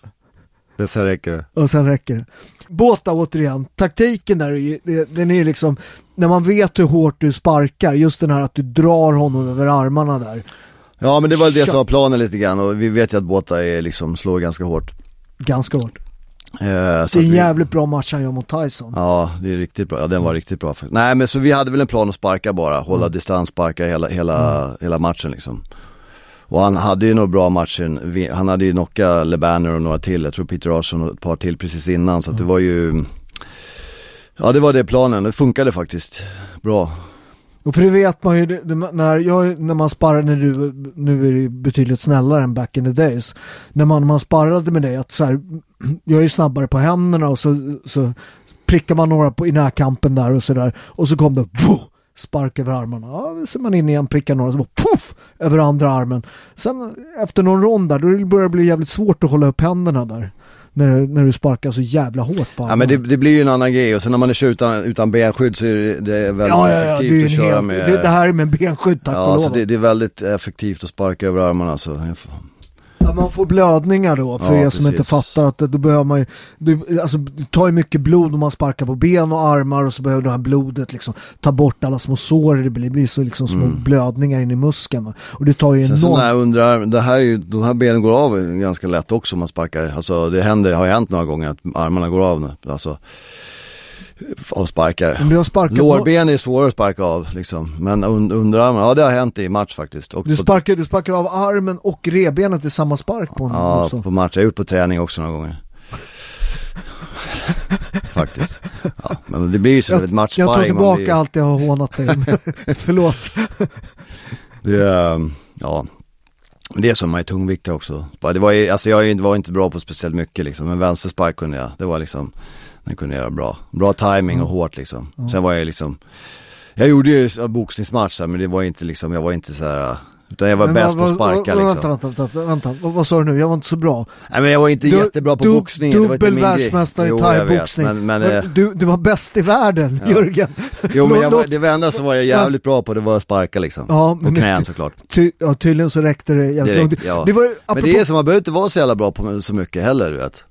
Det 0.76 0.86
så 0.86 1.04
räcker 1.04 1.32
det. 1.32 1.60
Och 1.60 1.70
sen 1.70 1.86
räcker 1.86 2.16
det. 2.16 2.24
Båta 2.68 3.12
återigen, 3.12 3.66
taktiken 3.74 4.38
där, 4.38 4.52
är 4.52 5.14
den 5.14 5.30
är 5.30 5.44
liksom, 5.44 5.76
när 6.14 6.28
man 6.28 6.42
vet 6.44 6.78
hur 6.78 6.84
hårt 6.84 7.14
du 7.18 7.32
sparkar, 7.32 7.92
just 7.94 8.20
den 8.20 8.30
här 8.30 8.40
att 8.40 8.54
du 8.54 8.62
drar 8.62 9.12
honom 9.12 9.48
över 9.48 9.66
armarna 9.66 10.18
där. 10.18 10.42
Ja 10.98 11.20
men 11.20 11.30
det 11.30 11.36
var 11.36 11.50
det 11.50 11.66
som 11.66 11.76
var 11.76 11.84
planen 11.84 12.18
lite 12.18 12.38
grann 12.38 12.60
och 12.60 12.82
vi 12.82 12.88
vet 12.88 13.12
ju 13.12 13.16
att 13.18 13.24
båtar 13.24 13.58
är 13.58 13.82
liksom, 13.82 14.16
slår 14.16 14.38
ganska 14.40 14.64
hårt. 14.64 14.92
Ganska 15.38 15.78
hårt. 15.78 15.98
Eh, 16.60 16.66
Det 16.66 16.70
är 16.70 17.16
en 17.16 17.20
vi- 17.30 17.36
jävligt 17.36 17.70
bra 17.70 17.86
match 17.86 18.12
han 18.12 18.22
gör 18.22 18.32
mot 18.32 18.48
Tyson. 18.48 18.92
Ja, 18.96 19.30
det 19.42 19.52
är 19.52 19.56
riktigt 19.56 19.88
bra. 19.88 20.00
Ja, 20.00 20.06
den 20.06 20.22
var 20.22 20.34
riktigt 20.34 20.60
bra. 20.60 20.74
Nej, 20.90 21.14
men 21.14 21.28
så 21.28 21.38
vi 21.38 21.52
hade 21.52 21.70
väl 21.70 21.80
en 21.80 21.86
plan 21.86 22.08
att 22.08 22.14
sparka 22.14 22.52
bara, 22.52 22.80
hålla 22.80 23.02
Mm. 23.02 23.12
distans, 23.12 23.48
sparka 23.48 23.86
hela, 23.86 24.08
hela, 24.08 24.70
hela 24.80 24.98
matchen 24.98 25.30
liksom. 25.30 25.62
Och 26.48 26.60
han 26.60 26.76
hade 26.76 27.06
ju 27.06 27.14
några 27.14 27.26
bra 27.26 27.48
matcher, 27.48 28.30
han 28.32 28.48
hade 28.48 28.64
ju 28.64 28.72
knockat 28.72 29.26
LeBanner 29.26 29.70
och 29.70 29.82
några 29.82 29.98
till, 29.98 30.24
jag 30.24 30.34
tror 30.34 30.44
Peter 30.44 30.78
Arson 30.78 31.02
och 31.02 31.12
ett 31.12 31.20
par 31.20 31.36
till 31.36 31.58
precis 31.58 31.88
innan, 31.88 32.22
så 32.22 32.30
att 32.30 32.38
det 32.38 32.44
var 32.44 32.58
ju 32.58 33.04
Ja 34.38 34.52
det 34.52 34.60
var 34.60 34.72
det 34.72 34.84
planen, 34.84 35.22
det 35.22 35.32
funkade 35.32 35.72
faktiskt 35.72 36.22
bra. 36.62 36.90
Och 37.62 37.74
för 37.74 37.82
det 37.82 37.90
vet 37.90 38.24
man 38.24 38.38
ju, 38.38 38.60
när, 38.92 39.18
jag, 39.18 39.60
när 39.60 39.74
man 39.74 39.90
sparrar, 39.90 40.22
när 40.22 40.36
du, 40.36 40.72
nu 40.94 41.28
är 41.28 41.32
det 41.32 41.48
betydligt 41.48 42.00
snällare 42.00 42.42
än 42.42 42.54
back 42.54 42.76
in 42.76 42.84
the 42.84 42.90
days. 42.90 43.34
När 43.72 43.84
man, 43.84 44.06
man 44.06 44.20
sparrade 44.20 44.70
med 44.70 44.82
dig, 44.82 44.96
att 44.96 45.12
så 45.12 45.24
här, 45.24 45.40
jag 46.04 46.18
är 46.18 46.22
ju 46.22 46.28
snabbare 46.28 46.68
på 46.68 46.78
händerna 46.78 47.28
och 47.28 47.38
så, 47.38 47.78
så 47.84 48.12
prickar 48.66 48.94
man 48.94 49.08
några 49.08 49.30
på, 49.30 49.46
i 49.46 49.52
närkampen 49.52 50.14
där 50.14 50.30
och 50.30 50.42
sådär. 50.42 50.72
Och 50.78 51.08
så 51.08 51.16
kom 51.16 51.34
det, 51.34 51.40
vuh, 51.40 51.82
spark 52.16 52.58
över 52.58 52.72
armarna. 52.72 53.06
Ja, 53.06 53.36
så 53.48 53.58
man 53.58 53.74
in 53.74 53.88
igen, 53.88 54.06
prickar 54.06 54.34
några, 54.34 54.52
så 54.52 54.58
bara, 54.58 54.68
puff, 54.74 55.14
över 55.38 55.58
andra 55.58 55.92
armen. 55.92 56.22
Sen 56.54 56.94
efter 57.22 57.42
någon 57.42 57.62
rond 57.62 57.88
där, 57.88 57.98
då 57.98 58.26
börjar 58.26 58.42
det 58.42 58.48
bli 58.48 58.66
jävligt 58.66 58.88
svårt 58.88 59.24
att 59.24 59.30
hålla 59.30 59.46
upp 59.46 59.60
händerna 59.60 60.04
där. 60.04 60.30
När, 60.72 61.00
när 61.00 61.24
du 61.24 61.32
sparkar 61.32 61.72
så 61.72 61.80
jävla 61.80 62.22
hårt 62.22 62.36
på 62.56 62.62
armarna. 62.62 62.72
Ja 62.72 62.76
men 62.76 62.88
det, 62.88 62.96
det 62.96 63.16
blir 63.16 63.30
ju 63.30 63.40
en 63.40 63.48
annan 63.48 63.72
grej 63.72 63.96
och 63.96 64.02
sen 64.02 64.12
när 64.12 64.18
man 64.18 64.30
är 64.30 64.44
utan, 64.44 64.84
utan 64.84 65.10
benskydd 65.10 65.56
så 65.56 65.66
är 65.66 65.74
det, 65.74 66.00
det 66.00 66.16
är 66.16 66.32
väldigt 66.32 66.48
ja, 66.48 66.70
ja, 66.70 66.84
ja, 66.84 66.84
det, 66.84 66.88
är 66.88 66.94
effektivt 66.94 67.24
att 67.24 67.30
köra 67.30 67.54
helt, 67.54 67.64
med 67.64 67.90
det, 67.90 68.02
det 68.02 68.08
här 68.08 68.28
är 68.28 68.32
med 68.32 68.48
benskydd 68.48 69.04
tack 69.04 69.16
och 69.16 69.22
Ja, 69.22 69.34
lov. 69.34 69.40
så 69.40 69.48
det, 69.48 69.64
det 69.64 69.74
är 69.74 69.78
väldigt 69.78 70.22
effektivt 70.22 70.84
att 70.84 70.88
sparka 70.90 71.26
över 71.26 71.40
armarna 71.40 71.78
så. 71.78 72.00
Ja, 73.06 73.12
man 73.12 73.30
får 73.30 73.46
blödningar 73.46 74.16
då, 74.16 74.38
för 74.38 74.54
Ja, 74.54 74.66
er 74.66 74.70
som 74.70 74.86
inte 74.86 74.96
precis. 74.98 75.10
fattar 75.10 75.44
att 75.48 75.58
då 75.58 75.78
behöver 75.78 76.04
man 76.04 76.18
ju, 76.18 76.26
du, 76.58 77.00
alltså, 77.00 77.18
det 77.18 77.50
tar 77.50 77.66
ju 77.66 77.72
mycket 77.72 78.00
blod 78.00 78.34
om 78.34 78.40
man 78.40 78.50
sparkar 78.50 78.86
på 78.86 78.94
ben 78.94 79.32
och 79.32 79.40
armar 79.40 79.84
och 79.84 79.94
så 79.94 80.02
behöver 80.02 80.22
det 80.22 80.30
här 80.30 80.38
blodet 80.38 80.92
liksom 80.92 81.14
ta 81.40 81.52
bort 81.52 81.84
alla 81.84 81.98
små 81.98 82.16
sår 82.16 82.56
det 82.56 82.70
blir, 82.70 82.84
det 82.84 82.90
blir 82.90 83.06
så 83.06 83.22
liksom 83.22 83.48
små 83.48 83.66
blödningar 83.66 84.40
in 84.40 84.50
i 84.50 84.56
muskeln. 84.56 85.12
Och 85.18 85.44
det 85.44 85.54
tar 85.54 85.74
ju 85.74 85.84
Mm. 85.86 85.98
Sen 85.98 86.08
enormt... 86.08 86.24
jag 86.24 86.36
undrar, 86.36 86.86
det 86.86 87.00
här 87.00 87.14
är 87.14 87.20
ju, 87.20 87.36
de 87.36 87.62
här 87.62 87.74
benen 87.74 88.02
går 88.02 88.12
av 88.18 88.38
ganska 88.40 88.86
lätt 88.86 89.12
också 89.12 89.34
om 89.36 89.38
man 89.38 89.48
sparkar. 89.48 89.92
Alltså 89.96 90.30
det 90.30 90.42
händer, 90.42 90.70
det 90.70 90.76
har 90.76 90.86
hänt 90.86 91.10
några 91.10 91.24
gånger 91.24 91.48
att 91.48 91.58
armarna 91.74 92.08
går 92.08 92.20
av 92.20 92.40
nu. 92.40 92.50
Alltså 92.72 92.98
av 94.50 94.66
sparkar. 94.66 95.18
Om 95.22 95.28
du 95.28 95.36
har 95.36 95.44
sparkat 95.44 95.78
Lårben 95.78 96.28
är 96.28 96.36
svårare 96.36 96.68
att 96.68 96.72
sparka 96.74 97.02
av 97.04 97.26
liksom. 97.34 97.76
Men 97.80 98.04
un, 98.04 98.32
underarmarna, 98.32 98.86
ja 98.86 98.94
det 98.94 99.02
har 99.02 99.10
hänt 99.10 99.38
i 99.38 99.48
match 99.48 99.74
faktiskt. 99.76 100.14
Och 100.14 100.28
Du 100.28 100.36
sparkar, 100.36 100.76
du 100.76 100.84
sparkar 100.84 101.12
av 101.12 101.26
armen 101.26 101.78
och 101.78 102.00
revbenet 102.08 102.64
i 102.64 102.70
samma 102.70 102.96
spark 102.96 103.30
på 103.34 103.44
en 103.44 103.50
Ja, 103.52 103.80
motstånd. 103.80 104.04
på 104.04 104.10
match. 104.10 104.32
Jag 104.36 104.40
har 104.42 104.44
gjort 104.44 104.54
på 104.56 104.64
träning 104.64 105.00
också 105.00 105.20
några 105.22 105.34
gånger. 105.36 105.62
faktiskt. 108.12 108.60
Ja, 109.02 109.16
men 109.26 109.52
det 109.52 109.58
blir 109.58 109.72
ju 109.74 109.82
så, 109.82 109.94
ett 109.94 110.00
Jag 110.00 110.08
tar 110.08 110.14
matchsparring. 110.14 110.64
tillbaka 110.64 110.96
blir- 111.02 111.12
allt 111.12 111.36
jag 111.36 111.44
har 111.44 111.58
hånat 111.58 111.96
dig. 111.96 112.06
Förlåt. 112.78 113.30
Det, 114.62 114.82
är, 114.82 115.30
ja. 115.54 115.86
Men 116.74 116.82
det 116.82 116.90
är 116.90 116.94
som 116.94 117.10
man 117.10 117.20
är 117.20 117.24
tungviktare 117.24 117.74
också. 117.74 118.06
Det 118.32 118.38
var 118.38 118.68
alltså 118.70 118.90
jag 118.90 119.20
var 119.20 119.36
inte 119.36 119.52
bra 119.52 119.70
på 119.70 119.80
speciellt 119.80 120.14
mycket 120.14 120.44
liksom, 120.44 120.66
men 120.68 120.78
vänsterspark 120.78 121.36
kunde 121.36 121.56
jag. 121.56 121.70
Det 121.78 121.84
var 121.84 121.98
liksom, 121.98 122.32
den 122.86 122.96
kunde 122.96 123.14
jag 123.14 123.20
göra 123.22 123.30
bra. 123.30 123.56
Bra 123.70 123.92
timing 123.92 124.40
och 124.42 124.48
hårt 124.48 124.76
liksom. 124.76 125.12
Sen 125.32 125.42
var 125.42 125.52
jag 125.52 125.66
liksom, 125.66 125.98
jag 126.74 126.88
gjorde 126.88 127.10
ju 127.10 127.48
boxningsmatcher 127.48 128.26
men 128.26 128.40
det 128.40 128.46
var 128.46 128.62
inte 128.62 128.84
liksom, 128.84 129.12
jag 129.12 129.22
var 129.22 129.32
inte 129.32 129.52
så 129.54 129.64
här. 129.64 129.96
Utan 130.30 130.48
jag 130.50 130.56
var 130.56 130.66
Men 130.66 130.74
bäst 130.74 130.98
på 130.98 131.04
att 131.04 131.14
sparka 131.14 131.54
liksom. 131.54 131.66
Vänta, 131.66 131.88
vänta, 131.88 132.08
vänta, 132.22 132.44
vänta. 132.44 132.76
Vad, 132.82 132.92
vad 132.92 133.06
sa 133.06 133.18
du 133.18 133.24
nu? 133.32 133.38
Jag 133.38 133.48
var 133.48 133.54
inte 133.54 133.66
så 133.66 133.76
bra. 133.76 134.06
Nej 134.30 134.40
men 134.42 134.50
jag 134.52 134.60
var 134.60 134.68
inte 134.68 134.86
Du- 134.86 134.96
jättebra 134.96 135.36
på 135.36 135.44
du- 135.44 135.50
boxning. 135.52 135.92
Dubbel 135.92 136.38
världsmästare 136.38 137.08
i 137.08 137.18
thaiboxning. 137.18 137.86
Men, 137.86 138.06
men, 138.06 138.20
Men 138.20 138.30
eh, 138.36 138.44
du, 138.44 138.74
du 138.74 138.86
var 138.86 138.96
bäst 138.96 139.36
i 139.36 139.40
världen, 139.42 140.00
Jörgen. 140.06 140.48
jo 140.94 141.06
men 141.06 141.20
jag, 141.20 141.30
var- 141.30 141.46
det 141.46 141.68
enda 141.68 141.92
som 141.92 142.04
var 142.04 142.14
jag 142.14 142.24
jävligt 142.24 142.62
bra 142.62 142.82
på 142.82 142.94
det 142.94 143.00
var 143.00 143.16
att 143.16 143.22
sparka 143.22 143.58
liksom. 143.58 143.84
Ja, 143.88 144.10
och 144.10 144.22
men- 144.22 144.34
knän 144.34 144.64
såklart. 144.64 144.92
Ty, 145.12 145.32
ja, 145.38 145.54
tydligen 145.54 145.90
så 145.90 146.02
räckte 146.02 146.34
det 146.34 146.46
jävligt 146.52 146.76
långt. 146.76 146.94
ja. 147.04 147.22
Det 147.26 147.32
var 147.32 147.42
ju, 147.42 147.54
Men 147.74 147.82
det 147.84 147.98
är 147.98 148.04
som, 148.04 148.14
man 148.14 148.24
behöver 148.24 148.40
inte 148.40 148.50
vara 148.50 148.68
så 148.68 148.78
jävla 148.78 148.94
bra 148.94 149.12
på 149.12 149.40
så 149.42 149.54
mycket 149.54 149.82
heller 149.82 150.10
du 150.10 150.16
vet. 150.16 150.44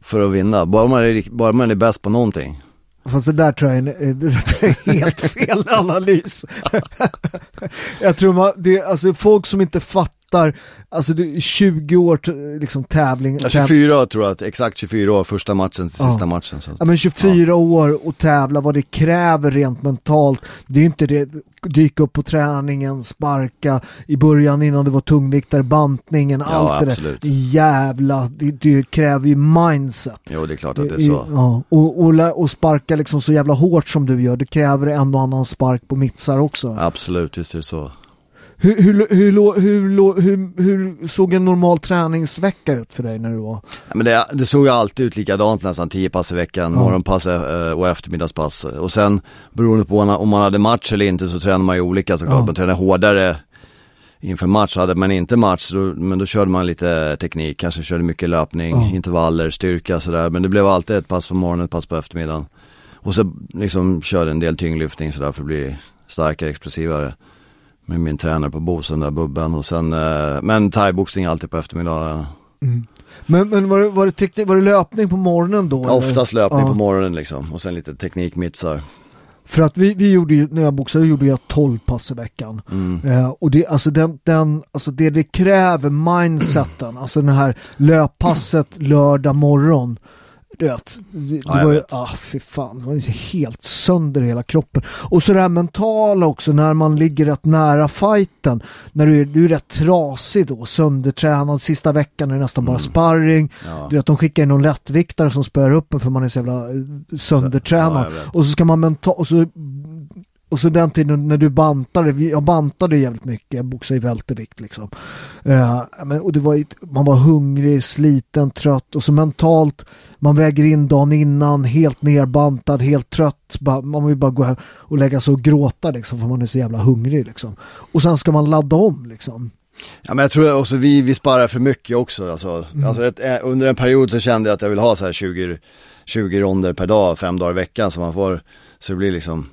För 0.00 0.20
att 0.26 0.32
vinna, 0.32 0.66
bara 0.66 0.86
man 0.86 1.02
är, 1.04 1.30
bara 1.30 1.52
man 1.52 1.70
är 1.70 1.74
bäst 1.74 2.02
på 2.02 2.10
någonting. 2.10 2.62
Fast 3.04 3.26
det 3.26 3.32
där 3.32 3.52
tror 3.52 3.70
jag 3.70 3.78
är, 3.78 3.82
en- 3.82 3.88
eh, 3.88 4.16
det 4.84 4.90
är 4.90 4.92
helt 4.92 5.20
fel 5.20 5.64
analys. 5.68 6.44
jag 8.00 8.16
tror 8.16 8.32
man, 8.32 8.52
det, 8.56 8.82
alltså 8.82 9.14
folk 9.14 9.46
som 9.46 9.60
inte 9.60 9.80
fattar 9.80 10.17
battar, 10.30 10.54
alltså 10.88 11.12
du, 11.14 11.40
20 11.40 11.96
år 11.96 12.20
liksom 12.60 12.84
tävling. 12.84 13.38
Ja, 13.42 13.48
täv- 13.48 13.66
24 13.66 14.06
tror 14.06 14.24
jag, 14.24 14.32
att 14.32 14.42
exakt 14.42 14.78
24 14.78 15.12
år, 15.12 15.24
första 15.24 15.54
matchen 15.54 15.88
till 15.88 15.96
Ja. 15.98 16.10
sista 16.10 16.26
matchen. 16.26 16.60
Så. 16.60 16.70
Ja 16.78 16.84
men 16.84 16.96
24 16.96 17.54
år 17.54 18.06
och 18.08 18.18
tävla, 18.18 18.60
vad 18.60 18.74
det 18.74 18.82
kräver 18.82 19.50
rent 19.50 19.82
mentalt. 19.82 20.40
Det 20.66 20.78
är 20.78 20.80
ju 20.80 20.86
inte 20.86 21.06
det, 21.06 21.28
dyka 21.62 22.02
upp 22.02 22.12
på 22.12 22.22
träningen, 22.22 23.02
sparka 23.02 23.80
i 24.06 24.16
början 24.16 24.62
innan 24.62 24.84
du 24.84 24.90
var 24.90 25.00
tungviktare, 25.00 25.62
bantningen, 25.62 26.40
Ja, 26.40 26.54
allt 26.54 26.84
det 26.86 26.90
absolut. 26.90 27.22
där. 27.22 27.28
Jävla, 27.32 28.30
det, 28.36 28.50
det 28.50 28.90
kräver 28.90 29.28
ju 29.28 29.36
mindset. 29.36 30.20
Jo, 30.30 30.46
det 30.46 30.54
är 30.54 30.56
klart 30.56 30.78
att 30.78 30.88
det 30.88 30.94
är 30.94 30.98
så. 30.98 31.26
Ja, 31.34 31.62
och, 31.68 32.04
och, 32.04 32.40
och 32.40 32.50
sparka 32.50 32.96
liksom 32.96 33.20
så 33.20 33.32
jävla 33.32 33.54
hårt 33.54 33.88
som 33.88 34.06
du 34.06 34.22
gör, 34.22 34.36
det 34.36 34.46
kräver 34.46 34.86
en 34.86 35.14
och 35.14 35.20
annan 35.20 35.44
spark 35.44 35.88
på 35.88 35.96
mittsar 35.96 36.38
också. 36.38 36.76
Absolut, 36.80 37.38
visst 37.38 37.54
är 37.54 37.58
det 37.58 37.62
så. 37.62 37.90
Hur, 38.60 38.82
hur, 38.82 39.06
hur, 39.10 39.60
hur, 40.20 40.62
hur, 40.62 41.08
såg 41.08 41.34
en 41.34 41.44
normal 41.44 41.78
träningsvecka 41.78 42.74
ut 42.74 42.94
för 42.94 43.02
dig 43.02 43.18
när 43.18 43.30
du 43.30 43.36
var? 43.36 43.60
Ja, 43.88 43.94
men 43.94 44.04
det, 44.04 44.26
det 44.32 44.46
såg 44.46 44.64
ju 44.66 44.70
alltid 44.72 45.06
ut 45.06 45.16
likadant 45.16 45.62
nästan, 45.62 45.88
10 45.88 46.10
pass 46.10 46.32
i 46.32 46.34
veckan, 46.34 46.72
Ja. 46.72 46.80
morgonpass 46.80 47.26
eh, 47.26 47.72
och 47.72 47.88
eftermiddagspass. 47.88 48.64
Och 48.64 48.92
sen 48.92 49.20
beroende 49.52 49.84
på 49.84 49.98
om 50.00 50.28
man 50.28 50.42
hade 50.42 50.58
match 50.58 50.92
eller 50.92 51.06
inte 51.06 51.28
så 51.28 51.40
tränar 51.40 51.58
man 51.58 51.76
ju 51.76 51.82
olika 51.82 52.18
såklart. 52.18 52.38
Ja. 52.38 52.46
Man 52.46 52.54
tränar 52.54 52.74
hårdare 52.74 53.36
inför 54.20 54.46
match, 54.46 54.76
hade 54.76 54.94
man 54.94 55.10
inte 55.10 55.36
match 55.36 55.70
då, 55.72 55.78
men 55.78 56.18
då 56.18 56.26
körde 56.26 56.50
man 56.50 56.66
lite 56.66 57.16
teknik, 57.16 57.58
kanske 57.58 57.82
körde 57.82 58.02
mycket 58.04 58.28
löpning, 58.30 58.70
Ja. 58.70 58.90
intervaller, 58.94 59.50
styrka 59.50 60.00
sådär. 60.00 60.30
Men 60.30 60.42
det 60.42 60.48
blev 60.48 60.66
alltid 60.66 60.96
ett 60.96 61.08
pass 61.08 61.28
på 61.28 61.34
morgonen, 61.34 61.64
ett 61.64 61.70
pass 61.70 61.86
på 61.86 61.96
eftermiddagen. 61.96 62.46
Och 62.94 63.14
så 63.14 63.32
liksom 63.48 64.02
körde 64.02 64.30
en 64.30 64.40
del 64.40 64.56
tyngdlyftning 64.56 65.12
sådär 65.12 65.32
för 65.32 65.42
att 65.42 65.46
bli 65.46 65.76
starkare, 66.08 66.50
explosivare. 66.50 67.14
Med 67.88 68.00
min 68.00 68.16
tränare 68.16 68.50
på 68.50 68.60
Bosen 68.60 69.00
där, 69.00 69.10
Bubben. 69.10 69.54
Och 69.54 69.66
sen, 69.66 69.92
eh, 69.92 70.42
men 70.42 70.70
thaiboxning 70.70 71.24
alltid 71.24 71.50
på 71.50 71.56
eftermiddagen. 71.58 72.24
Men, 73.26 73.48
men 73.48 73.68
var, 73.68 73.80
det, 73.80 73.88
var, 73.88 74.06
det 74.06 74.12
teknik, 74.12 74.48
var 74.48 74.56
det 74.56 74.62
löpning 74.62 75.08
på 75.08 75.16
morgonen 75.16 75.68
då? 75.68 75.84
eller? 75.84 75.94
Oftast 75.94 76.32
löpning 76.32 76.60
Ja. 76.60 76.66
på 76.66 76.74
morgonen 76.74 77.14
liksom 77.14 77.52
och 77.52 77.62
sen 77.62 77.74
lite 77.74 77.94
teknikmitsar. 77.94 78.80
För 79.44 79.62
att 79.62 79.76
vi, 79.76 79.94
vi 79.94 80.10
gjorde 80.10 80.34
ju, 80.34 80.48
när 80.50 80.62
jag 80.62 80.74
boxade 80.74 81.06
gjorde 81.06 81.26
jag 81.26 81.38
12 81.46 81.78
pass 81.86 82.10
i 82.10 82.14
veckan. 82.14 82.60
Mm. 82.70 83.00
Eh, 83.04 83.28
och 83.28 83.50
det, 83.50 83.66
alltså 83.66 83.90
den, 83.90 84.18
den, 84.24 84.62
alltså 84.72 84.90
det 84.90 85.10
det 85.10 85.22
kräver, 85.22 85.90
mindseten, 85.90 86.98
alltså 86.98 87.20
den 87.22 87.34
här 87.34 87.54
löppasset 87.76 88.68
lördag 88.74 89.34
morgon. 89.34 89.98
Du 90.58 90.64
vet, 90.64 90.98
det, 91.10 91.42
Ja, 91.44 91.64
var 91.64 91.72
ju, 91.72 91.82
ah 91.90 92.08
fy 92.16 92.40
fan, 92.40 92.78
det 92.78 92.86
var 92.86 92.94
helt 93.32 93.62
sönder 93.62 94.20
hela 94.20 94.42
kroppen. 94.42 94.82
Och 94.88 95.22
så 95.22 95.32
det 95.32 95.40
här 95.40 95.48
mentala 95.48 96.26
också, 96.26 96.52
när 96.52 96.74
man 96.74 96.96
ligger 96.96 97.24
rätt 97.24 97.44
nära 97.44 97.88
fighten, 97.88 98.62
när 98.92 99.06
du 99.06 99.20
är, 99.20 99.24
du 99.24 99.44
är 99.44 99.48
rätt 99.48 99.68
trasig 99.68 100.46
då, 100.46 100.64
söndertränad, 100.64 101.62
sista 101.62 101.92
veckan 101.92 102.30
är 102.30 102.34
det 102.34 102.40
nästan 102.40 102.64
bara 102.64 102.78
sparring. 102.78 103.52
Mm. 103.64 103.78
Ja. 103.78 103.86
Du 103.90 103.96
vet, 103.96 104.06
de 104.06 104.16
skickar 104.16 104.42
in 104.42 104.48
någon 104.48 104.62
lättviktare 104.62 105.30
som 105.30 105.44
spöar 105.44 105.70
upp 105.70 105.94
en 105.94 106.00
för 106.00 106.10
man 106.10 106.22
är 106.22 106.28
så 106.28 106.38
jävla 106.38 106.68
eh, 106.68 107.18
söndertränad. 107.18 107.92
Ja, 107.92 108.04
jag 108.04 108.10
vet. 108.10 108.34
och 108.34 108.46
så 108.46 108.52
ska 108.52 108.64
man 108.64 108.80
mentalt, 108.80 109.18
och 109.18 109.28
så, 109.28 109.46
och 110.48 110.60
så 110.60 110.68
den 110.68 110.90
tiden 110.90 111.28
när 111.28 111.36
du 111.36 111.48
bantade, 111.48 112.10
jag 112.10 112.42
bantade 112.42 112.96
jävligt 112.96 113.24
mycket, 113.24 113.56
jag 113.56 113.64
boxade 113.64 113.98
i 113.98 114.00
vältervikt 114.00 114.60
liksom. 114.60 114.90
Eh, 115.42 115.82
men, 116.04 116.20
och 116.20 116.32
det 116.32 116.40
var, 116.40 116.64
man 116.80 117.04
var 117.04 117.16
hungrig, 117.16 117.84
sliten, 117.84 118.50
trött 118.50 118.96
och 118.96 119.04
så 119.04 119.12
mentalt, 119.12 119.84
man 120.18 120.36
väger 120.36 120.64
in 120.64 120.88
dagen 120.88 121.12
innan, 121.12 121.64
helt 121.64 122.02
nerbantad, 122.02 122.82
helt 122.82 123.10
trött, 123.10 123.56
bara, 123.60 123.80
man 123.80 124.06
vill 124.06 124.16
bara 124.16 124.30
gå 124.30 124.42
hem 124.42 124.56
och 124.62 124.98
lägga 124.98 125.20
sig 125.20 125.34
och 125.34 125.40
gråta 125.40 125.90
liksom 125.90 126.20
för 126.20 126.26
man 126.26 126.42
är 126.42 126.46
så 126.46 126.58
jävla 126.58 126.78
hungrig 126.78 127.26
liksom. 127.26 127.56
Och 127.62 128.02
sen 128.02 128.18
ska 128.18 128.32
man 128.32 128.50
ladda 128.50 128.76
om 128.76 129.06
liksom. 129.06 129.50
Ja 130.02 130.14
men 130.14 130.22
jag 130.22 130.30
tror 130.30 130.54
också 130.54 130.76
vi, 130.76 131.02
vi 131.02 131.14
sparar 131.14 131.48
för 131.48 131.60
mycket 131.60 131.96
också 131.96 132.30
alltså. 132.30 132.66
alltså 132.86 133.04
ett, 133.04 133.20
eh, 133.20 133.36
under 133.42 133.66
en 133.66 133.74
period 133.74 134.10
så 134.10 134.20
kände 134.20 134.48
jag 134.48 134.54
att 134.54 134.62
jag 134.62 134.68
vill 134.68 134.78
ha 134.78 134.96
så 134.96 135.04
här 135.04 135.12
20, 135.12 135.58
20 136.04 136.40
ronder 136.40 136.72
per 136.72 136.86
dag, 136.86 137.18
fem 137.18 137.38
dagar 137.38 137.50
i 137.50 137.54
veckan 137.54 137.90
så 137.90 138.00
man 138.00 138.12
får, 138.12 138.42
så 138.78 138.92
det 138.92 138.96
blir 138.96 139.12
liksom 139.12 139.46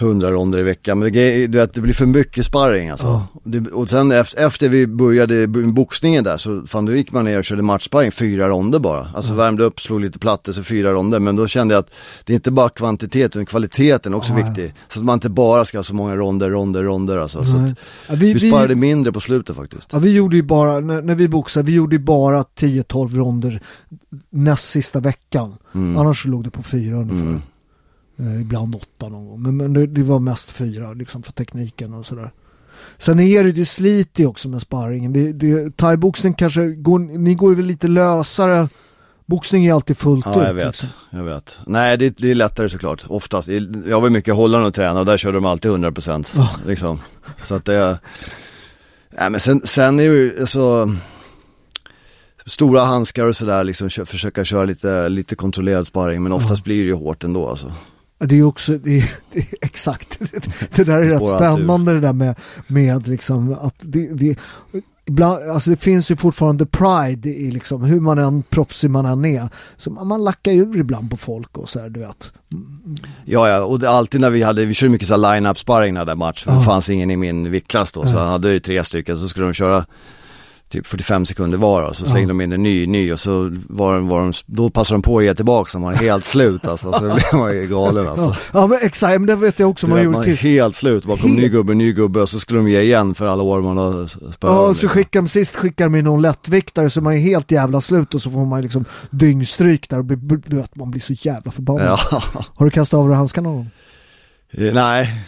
100 0.00 0.30
ronder 0.30 0.58
i 0.58 0.62
veckan. 0.62 0.98
Men 0.98 1.12
det, 1.12 1.46
du 1.46 1.58
vet, 1.58 1.74
det 1.74 1.80
blir 1.80 1.94
för 1.94 2.06
mycket 2.06 2.46
sparring 2.46 2.88
alltså. 2.90 3.06
Ja. 3.06 3.26
Det, 3.44 3.70
och 3.70 3.88
sen 3.88 4.12
efter, 4.12 4.46
efter 4.46 4.68
vi 4.68 4.86
började 4.86 5.46
boxningen 5.46 6.24
där 6.24 6.36
så 6.36 6.62
fan 6.66 6.84
då 6.84 6.92
gick 6.94 7.12
man 7.12 7.24
ner 7.24 7.38
och 7.38 7.44
körde 7.44 7.62
matchsparring 7.62 8.12
fyra 8.12 8.48
ronder 8.48 8.78
bara. 8.78 9.08
Alltså 9.14 9.34
värmde 9.34 9.64
upp, 9.64 9.80
slog 9.80 10.00
lite 10.00 10.18
plattor 10.18 10.52
så 10.52 10.62
fyra 10.62 10.92
ronder. 10.92 11.18
Men 11.18 11.36
då 11.36 11.46
kände 11.46 11.74
jag 11.74 11.80
att 11.80 11.90
det 12.24 12.32
är 12.32 12.34
inte 12.34 12.50
bara 12.50 12.68
kvantitet 12.68 13.36
utan 13.36 13.46
kvaliteten 13.46 14.12
är 14.12 14.16
också 14.16 14.32
Ja, 14.32 14.38
ja. 14.40 14.46
viktig. 14.46 14.74
Så 14.88 14.98
att 14.98 15.04
man 15.04 15.14
inte 15.14 15.30
bara 15.30 15.64
ska 15.64 15.78
ha 15.78 15.82
så 15.82 15.94
många 15.94 16.16
ronder, 16.16 16.50
ronder, 16.50 16.82
ronder 16.82 17.16
alltså. 17.16 17.44
Så 17.44 17.56
att, 17.56 17.68
Ja, 18.08 18.14
vi- 18.14 18.16
vi, 18.16 18.32
vi- 18.34 18.50
sparade 18.50 18.74
mindre 18.74 19.12
på 19.12 19.20
slutet 19.20 19.56
faktiskt. 19.56 19.92
Ja, 19.92 19.98
vi 19.98 20.12
gjorde 20.12 20.36
ju 20.36 20.42
bara, 20.42 20.80
när, 20.80 21.02
när 21.02 21.14
vi 21.14 21.28
boxade, 21.28 21.66
vi 21.66 21.72
gjorde 21.72 21.96
ju 21.96 22.02
bara 22.02 22.42
10-12 22.42 23.16
ronder 23.16 23.60
näst 24.30 24.70
sista 24.70 25.00
veckan. 25.00 25.56
Mm. 25.74 25.96
Annars 25.96 26.22
så 26.22 26.28
låg 26.28 26.44
det 26.44 26.50
på 26.50 26.62
fyra 26.62 26.96
ungefär. 26.96 27.20
Mm. 27.20 27.42
Eh, 28.18 28.40
ibland 28.40 28.74
åtta 28.74 29.08
någon 29.08 29.26
gång. 29.28 29.42
Men, 29.42 29.56
men 29.56 29.72
det, 29.72 29.86
det 29.86 30.02
var 30.02 30.18
mest 30.20 30.50
fyra 30.50 30.92
liksom 30.92 31.22
för 31.22 31.32
tekniken 31.32 31.94
och 31.94 32.06
sådär. 32.06 32.32
Sen 32.98 33.20
är 33.20 33.44
det, 33.44 33.52
det 33.52 33.64
sliter 33.66 34.26
också 34.26 34.48
med 34.48 34.60
sparringen. 34.62 35.38
Det, 35.38 35.76
thaiboxning 35.76 36.34
kanske, 36.34 36.66
går, 36.66 36.98
ni 36.98 37.34
går 37.34 37.54
väl 37.54 37.64
lite 37.64 37.88
lösare. 37.88 38.68
Boxning 39.26 39.66
är 39.66 39.72
alltid 39.74 39.98
fullt 39.98 40.26
ut. 40.26 40.32
Ja 40.36 40.46
jag 40.46 40.54
vet, 40.54 40.66
Liksom. 40.66 40.88
jag 41.10 41.24
vet. 41.24 41.58
Nej 41.66 41.96
det, 41.98 42.16
det 42.18 42.30
är 42.30 42.34
lättare 42.34 42.68
såklart, 42.68 43.04
oftast. 43.08 43.48
Jag 43.86 44.00
var 44.00 44.10
mycket 44.10 44.28
i 44.28 44.36
Holland 44.36 44.66
och 44.66 44.74
tränade 44.74 45.00
och 45.00 45.06
där 45.06 45.16
körde 45.16 45.36
de 45.36 45.44
alltid 45.44 45.70
100% 45.70 46.32
Ja. 46.36 46.50
liksom. 46.66 47.00
Så 47.42 47.54
att 47.54 47.64
det, 47.64 47.98
nej 49.18 49.30
men 49.30 49.40
sen, 49.40 49.60
sen 49.64 50.00
är 50.00 50.08
det 50.08 50.14
ju 50.14 50.40
alltså 50.40 50.88
Stora 52.46 52.84
handskar 52.84 53.24
och 53.24 53.36
sådär 53.36 53.64
liksom, 53.64 53.90
försöka 53.90 54.44
köra 54.44 54.64
lite, 54.64 55.08
lite 55.08 55.34
kontrollerad 55.36 55.86
sparring 55.86 56.22
men 56.22 56.32
oftast 56.32 56.64
blir 56.64 56.76
det 56.78 56.86
ju 56.88 56.94
hårt 56.94 57.24
ändå 57.24 57.48
alltså. 57.48 57.72
Det 58.18 58.38
är 58.38 58.42
också, 58.42 58.78
det 58.78 58.98
är, 58.98 59.10
det 59.32 59.38
är, 59.38 59.46
exakt, 59.60 60.18
det 60.74 60.84
där 60.84 60.98
är 60.98 61.04
rätt 61.04 61.28
spännande 61.28 61.92
det 61.92 62.00
där 62.00 62.12
med, 62.12 62.34
med 62.66 63.08
liksom 63.08 63.56
att 63.60 63.74
det, 63.78 64.06
det, 64.14 64.38
ibland, 65.06 65.50
alltså 65.50 65.70
det 65.70 65.76
finns 65.76 66.10
ju 66.10 66.16
fortfarande 66.16 66.66
pride 66.66 67.28
i 67.28 67.50
liksom 67.50 67.84
hur 67.84 68.00
man 68.00 68.18
än 68.18 68.42
proffsig 68.42 68.90
man 68.90 69.06
än 69.06 69.24
är. 69.24 69.48
Så 69.76 69.90
man, 69.90 70.24
lackar 70.24 70.52
ur 70.52 70.78
ibland 70.78 71.10
på 71.10 71.16
folk 71.16 71.58
och 71.58 71.68
så 71.68 71.80
här, 71.80 71.88
du 71.88 72.00
vet. 72.00 72.32
Ja 73.24 73.48
ja, 73.48 73.64
och 73.64 73.78
det, 73.78 73.90
alltid 73.90 74.20
när 74.20 74.30
vi 74.30 74.42
hade, 74.42 74.64
vi 74.64 74.74
körde 74.74 74.90
mycket 74.92 75.08
så 75.08 75.16
line-up 75.16 75.58
sparring 75.58 75.94
när 75.94 76.04
det 76.04 76.14
match, 76.14 76.44
för 76.44 76.52
Ja. 76.52 76.58
det 76.58 76.64
fanns 76.64 76.90
ingen 76.90 77.10
i 77.10 77.16
min 77.16 77.50
viktklass 77.50 77.92
då, 77.92 78.06
så 78.06 78.16
jag 78.16 78.26
hade 78.26 78.52
ju 78.52 78.60
tre 78.60 78.84
stycken, 78.84 79.18
så 79.18 79.28
skulle 79.28 79.46
de 79.46 79.52
köra 79.52 79.86
typ 80.74 80.86
45 80.86 81.26
sekunder 81.26 81.58
var 81.58 81.82
och 81.88 81.96
så 81.96 82.04
slängde 82.04 82.20
Ja. 82.20 82.28
de 82.28 82.40
in 82.40 82.52
en 82.52 82.62
ny, 82.62 82.86
ny 82.86 83.12
och 83.12 83.20
så 83.20 83.50
var 83.68 83.94
de, 83.94 84.08
var 84.08 84.20
de, 84.20 84.32
då 84.46 84.70
passade 84.70 84.94
de 84.98 85.02
på 85.02 85.18
att 85.18 85.24
ge 85.24 85.34
tillbaka 85.34 85.70
så 85.70 85.78
man 85.78 85.92
var 85.92 85.98
helt 86.00 86.24
slut 86.24 86.66
alltså, 86.68 86.92
så 86.92 87.00
blev 87.00 87.40
man 87.40 87.54
ju 87.54 87.66
galen 87.68 88.08
alltså. 88.08 88.24
Ja, 88.26 88.36
ja 88.60 88.66
men 88.66 88.78
exakt, 88.82 89.20
men 89.20 89.26
det 89.26 89.36
vet 89.36 89.58
jag 89.58 89.70
också 89.70 89.86
Du 89.86 89.90
man 89.90 89.96
vet, 89.96 90.04
gjorde 90.04 90.16
man 90.16 90.24
till. 90.24 90.36
helt 90.36 90.76
slut, 90.76 91.04
bara 91.04 91.16
kom 91.18 91.34
ny 91.34 91.48
gubbe, 91.48 91.74
ny 91.74 91.92
gubbe 91.92 92.20
och 92.22 92.28
så 92.28 92.38
skulle 92.40 92.58
de 92.58 92.68
ge 92.68 92.80
igen 92.80 93.14
för 93.14 93.26
alla 93.26 93.42
år 93.42 93.60
man 93.62 93.76
har 93.76 94.06
spöat. 94.06 94.36
Ja, 94.40 94.58
och 94.68 94.76
så 94.76 94.88
skickar 94.88 95.22
de 95.22 95.28
sist 95.28 95.56
skickar 95.56 95.84
de 95.84 95.94
in 95.94 96.04
någon 96.04 96.22
lättviktare 96.22 96.90
så 96.90 97.00
man 97.00 97.12
är 97.14 97.18
helt 97.18 97.50
jävla 97.50 97.80
slut 97.80 98.14
och 98.14 98.22
så 98.22 98.30
får 98.30 98.46
man 98.46 98.62
liksom 98.62 98.84
dyngstryk 99.10 99.88
där 99.90 99.98
och 99.98 100.04
du 100.04 100.56
vet, 100.56 100.76
man 100.76 100.90
blir 100.90 101.00
så 101.00 101.12
jävla 101.12 101.50
förbannad. 101.52 101.98
Ja, 102.10 102.22
Har 102.54 102.64
du 102.64 102.70
kastat 102.70 102.98
av 102.98 103.08
dig 103.08 103.16
handskarna 103.16 103.48
någon 103.48 103.56
gång? 103.56 103.70
Eh, 104.52 104.74
nej. 104.74 105.20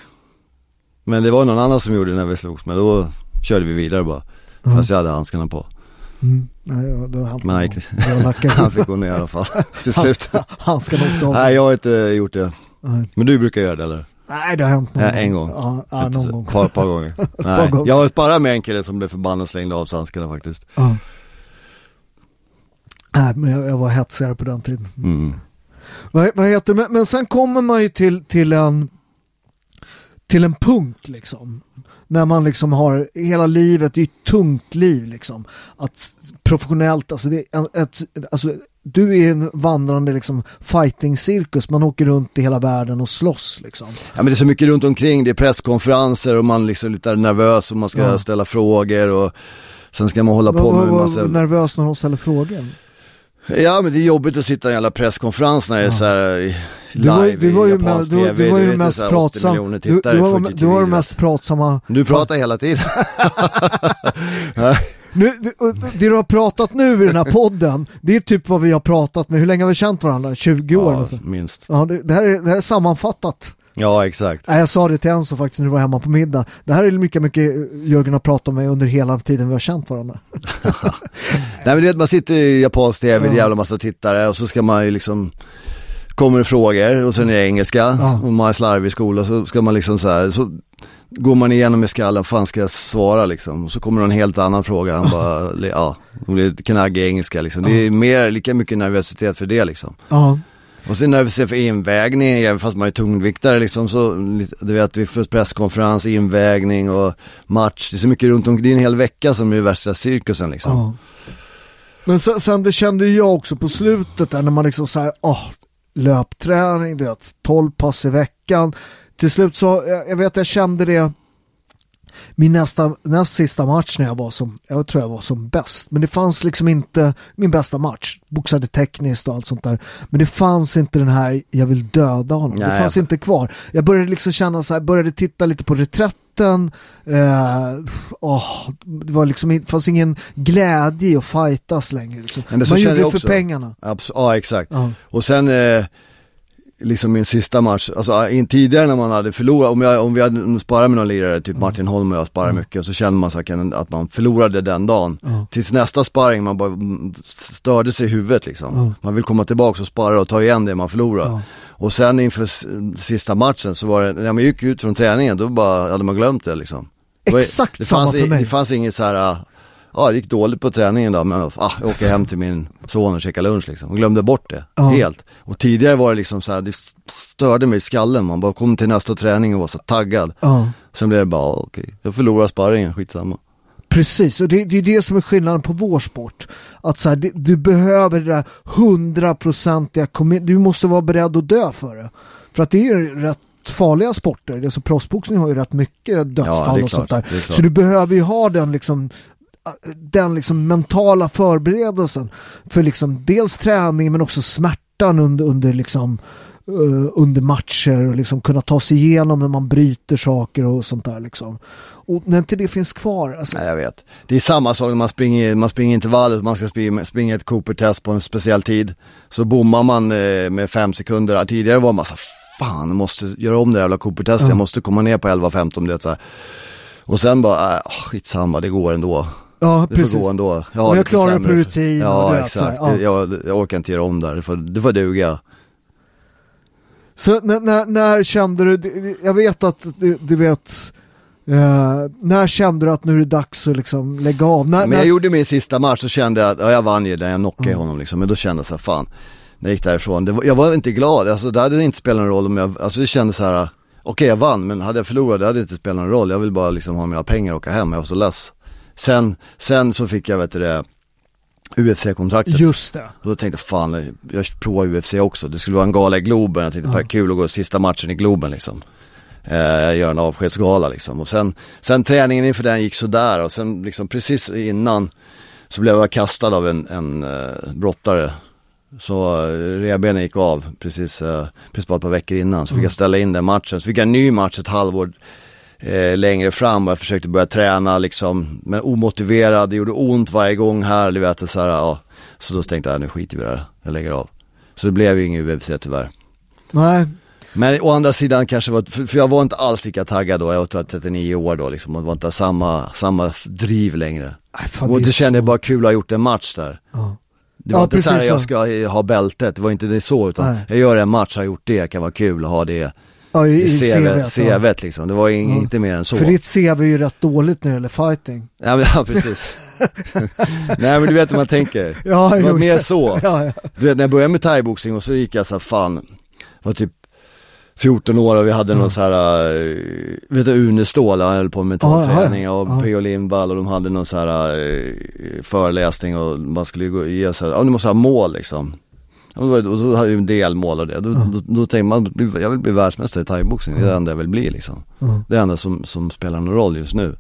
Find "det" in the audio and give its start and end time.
1.23-1.31, 2.11-2.17, 12.33-12.53, 13.77-13.85, 14.57-14.65, 26.75-26.81, 33.95-34.01, 37.29-37.45, 44.27-44.33, 45.25-45.31, 53.93-53.99, 55.77-55.83, 65.73-66.09, 68.01-68.17, 71.85-72.03, 72.03-72.15, 72.41-72.51, 74.89-74.99, 76.65-76.73, 83.19-83.27, 86.39-86.45, 87.35-87.47, 94.01-94.05, 96.27-96.33, 97.63-97.71, 99.47-99.65, 107.91-107.97, 108.63-108.71, 112.63-112.73, 120.85-121.13, 126.01-126.07, 130.19-130.27, 132.59-132.67, 138.85-139.13, 139.49-139.71, 142.97-143.11, 160.65-160.75, 164.03-164.13, 166.45-166.55, 167.79-167.85, 168.41-168.47, 170.11-170.17, 174.51-174.65, 176.11-176.17, 176.63-176.73, 181.21-181.27, 184.49-184.65, 184.65-184.79, 184.83-185.03, 187.17-187.31, 188.21-188.27, 191.97-192.11, 192.71-192.79, 196.75-196.81, 197.31-197.37, 212.57-212.69, 214.27-214.37, 223.73-223.81, 225.89-226.03, 228.61-228.69, 229.91-229.97, 234.35-234.43, 234.57-234.83, 243.19-243.25, 250.25-250.33, 251.51-251.61, 253.01-253.07, 255.41-255.47, 260.59-260.85, 262.93-263.09, 265.49-265.59, 289.71-289.77, 293.47-293.51, 294.87-294.93, 302.03-302.07, 304.99-305.05, 305.05-305.13, 307.59-307.75, 309.57-309.63, 309.87-310.01, 311.65-311.91, 312.65-312.93, 315.09-315.15, 317.71-317.75, 322.35-322.43, 340.87-341.01, 343.77-343.83, 343.87-343.95, 345.29-345.39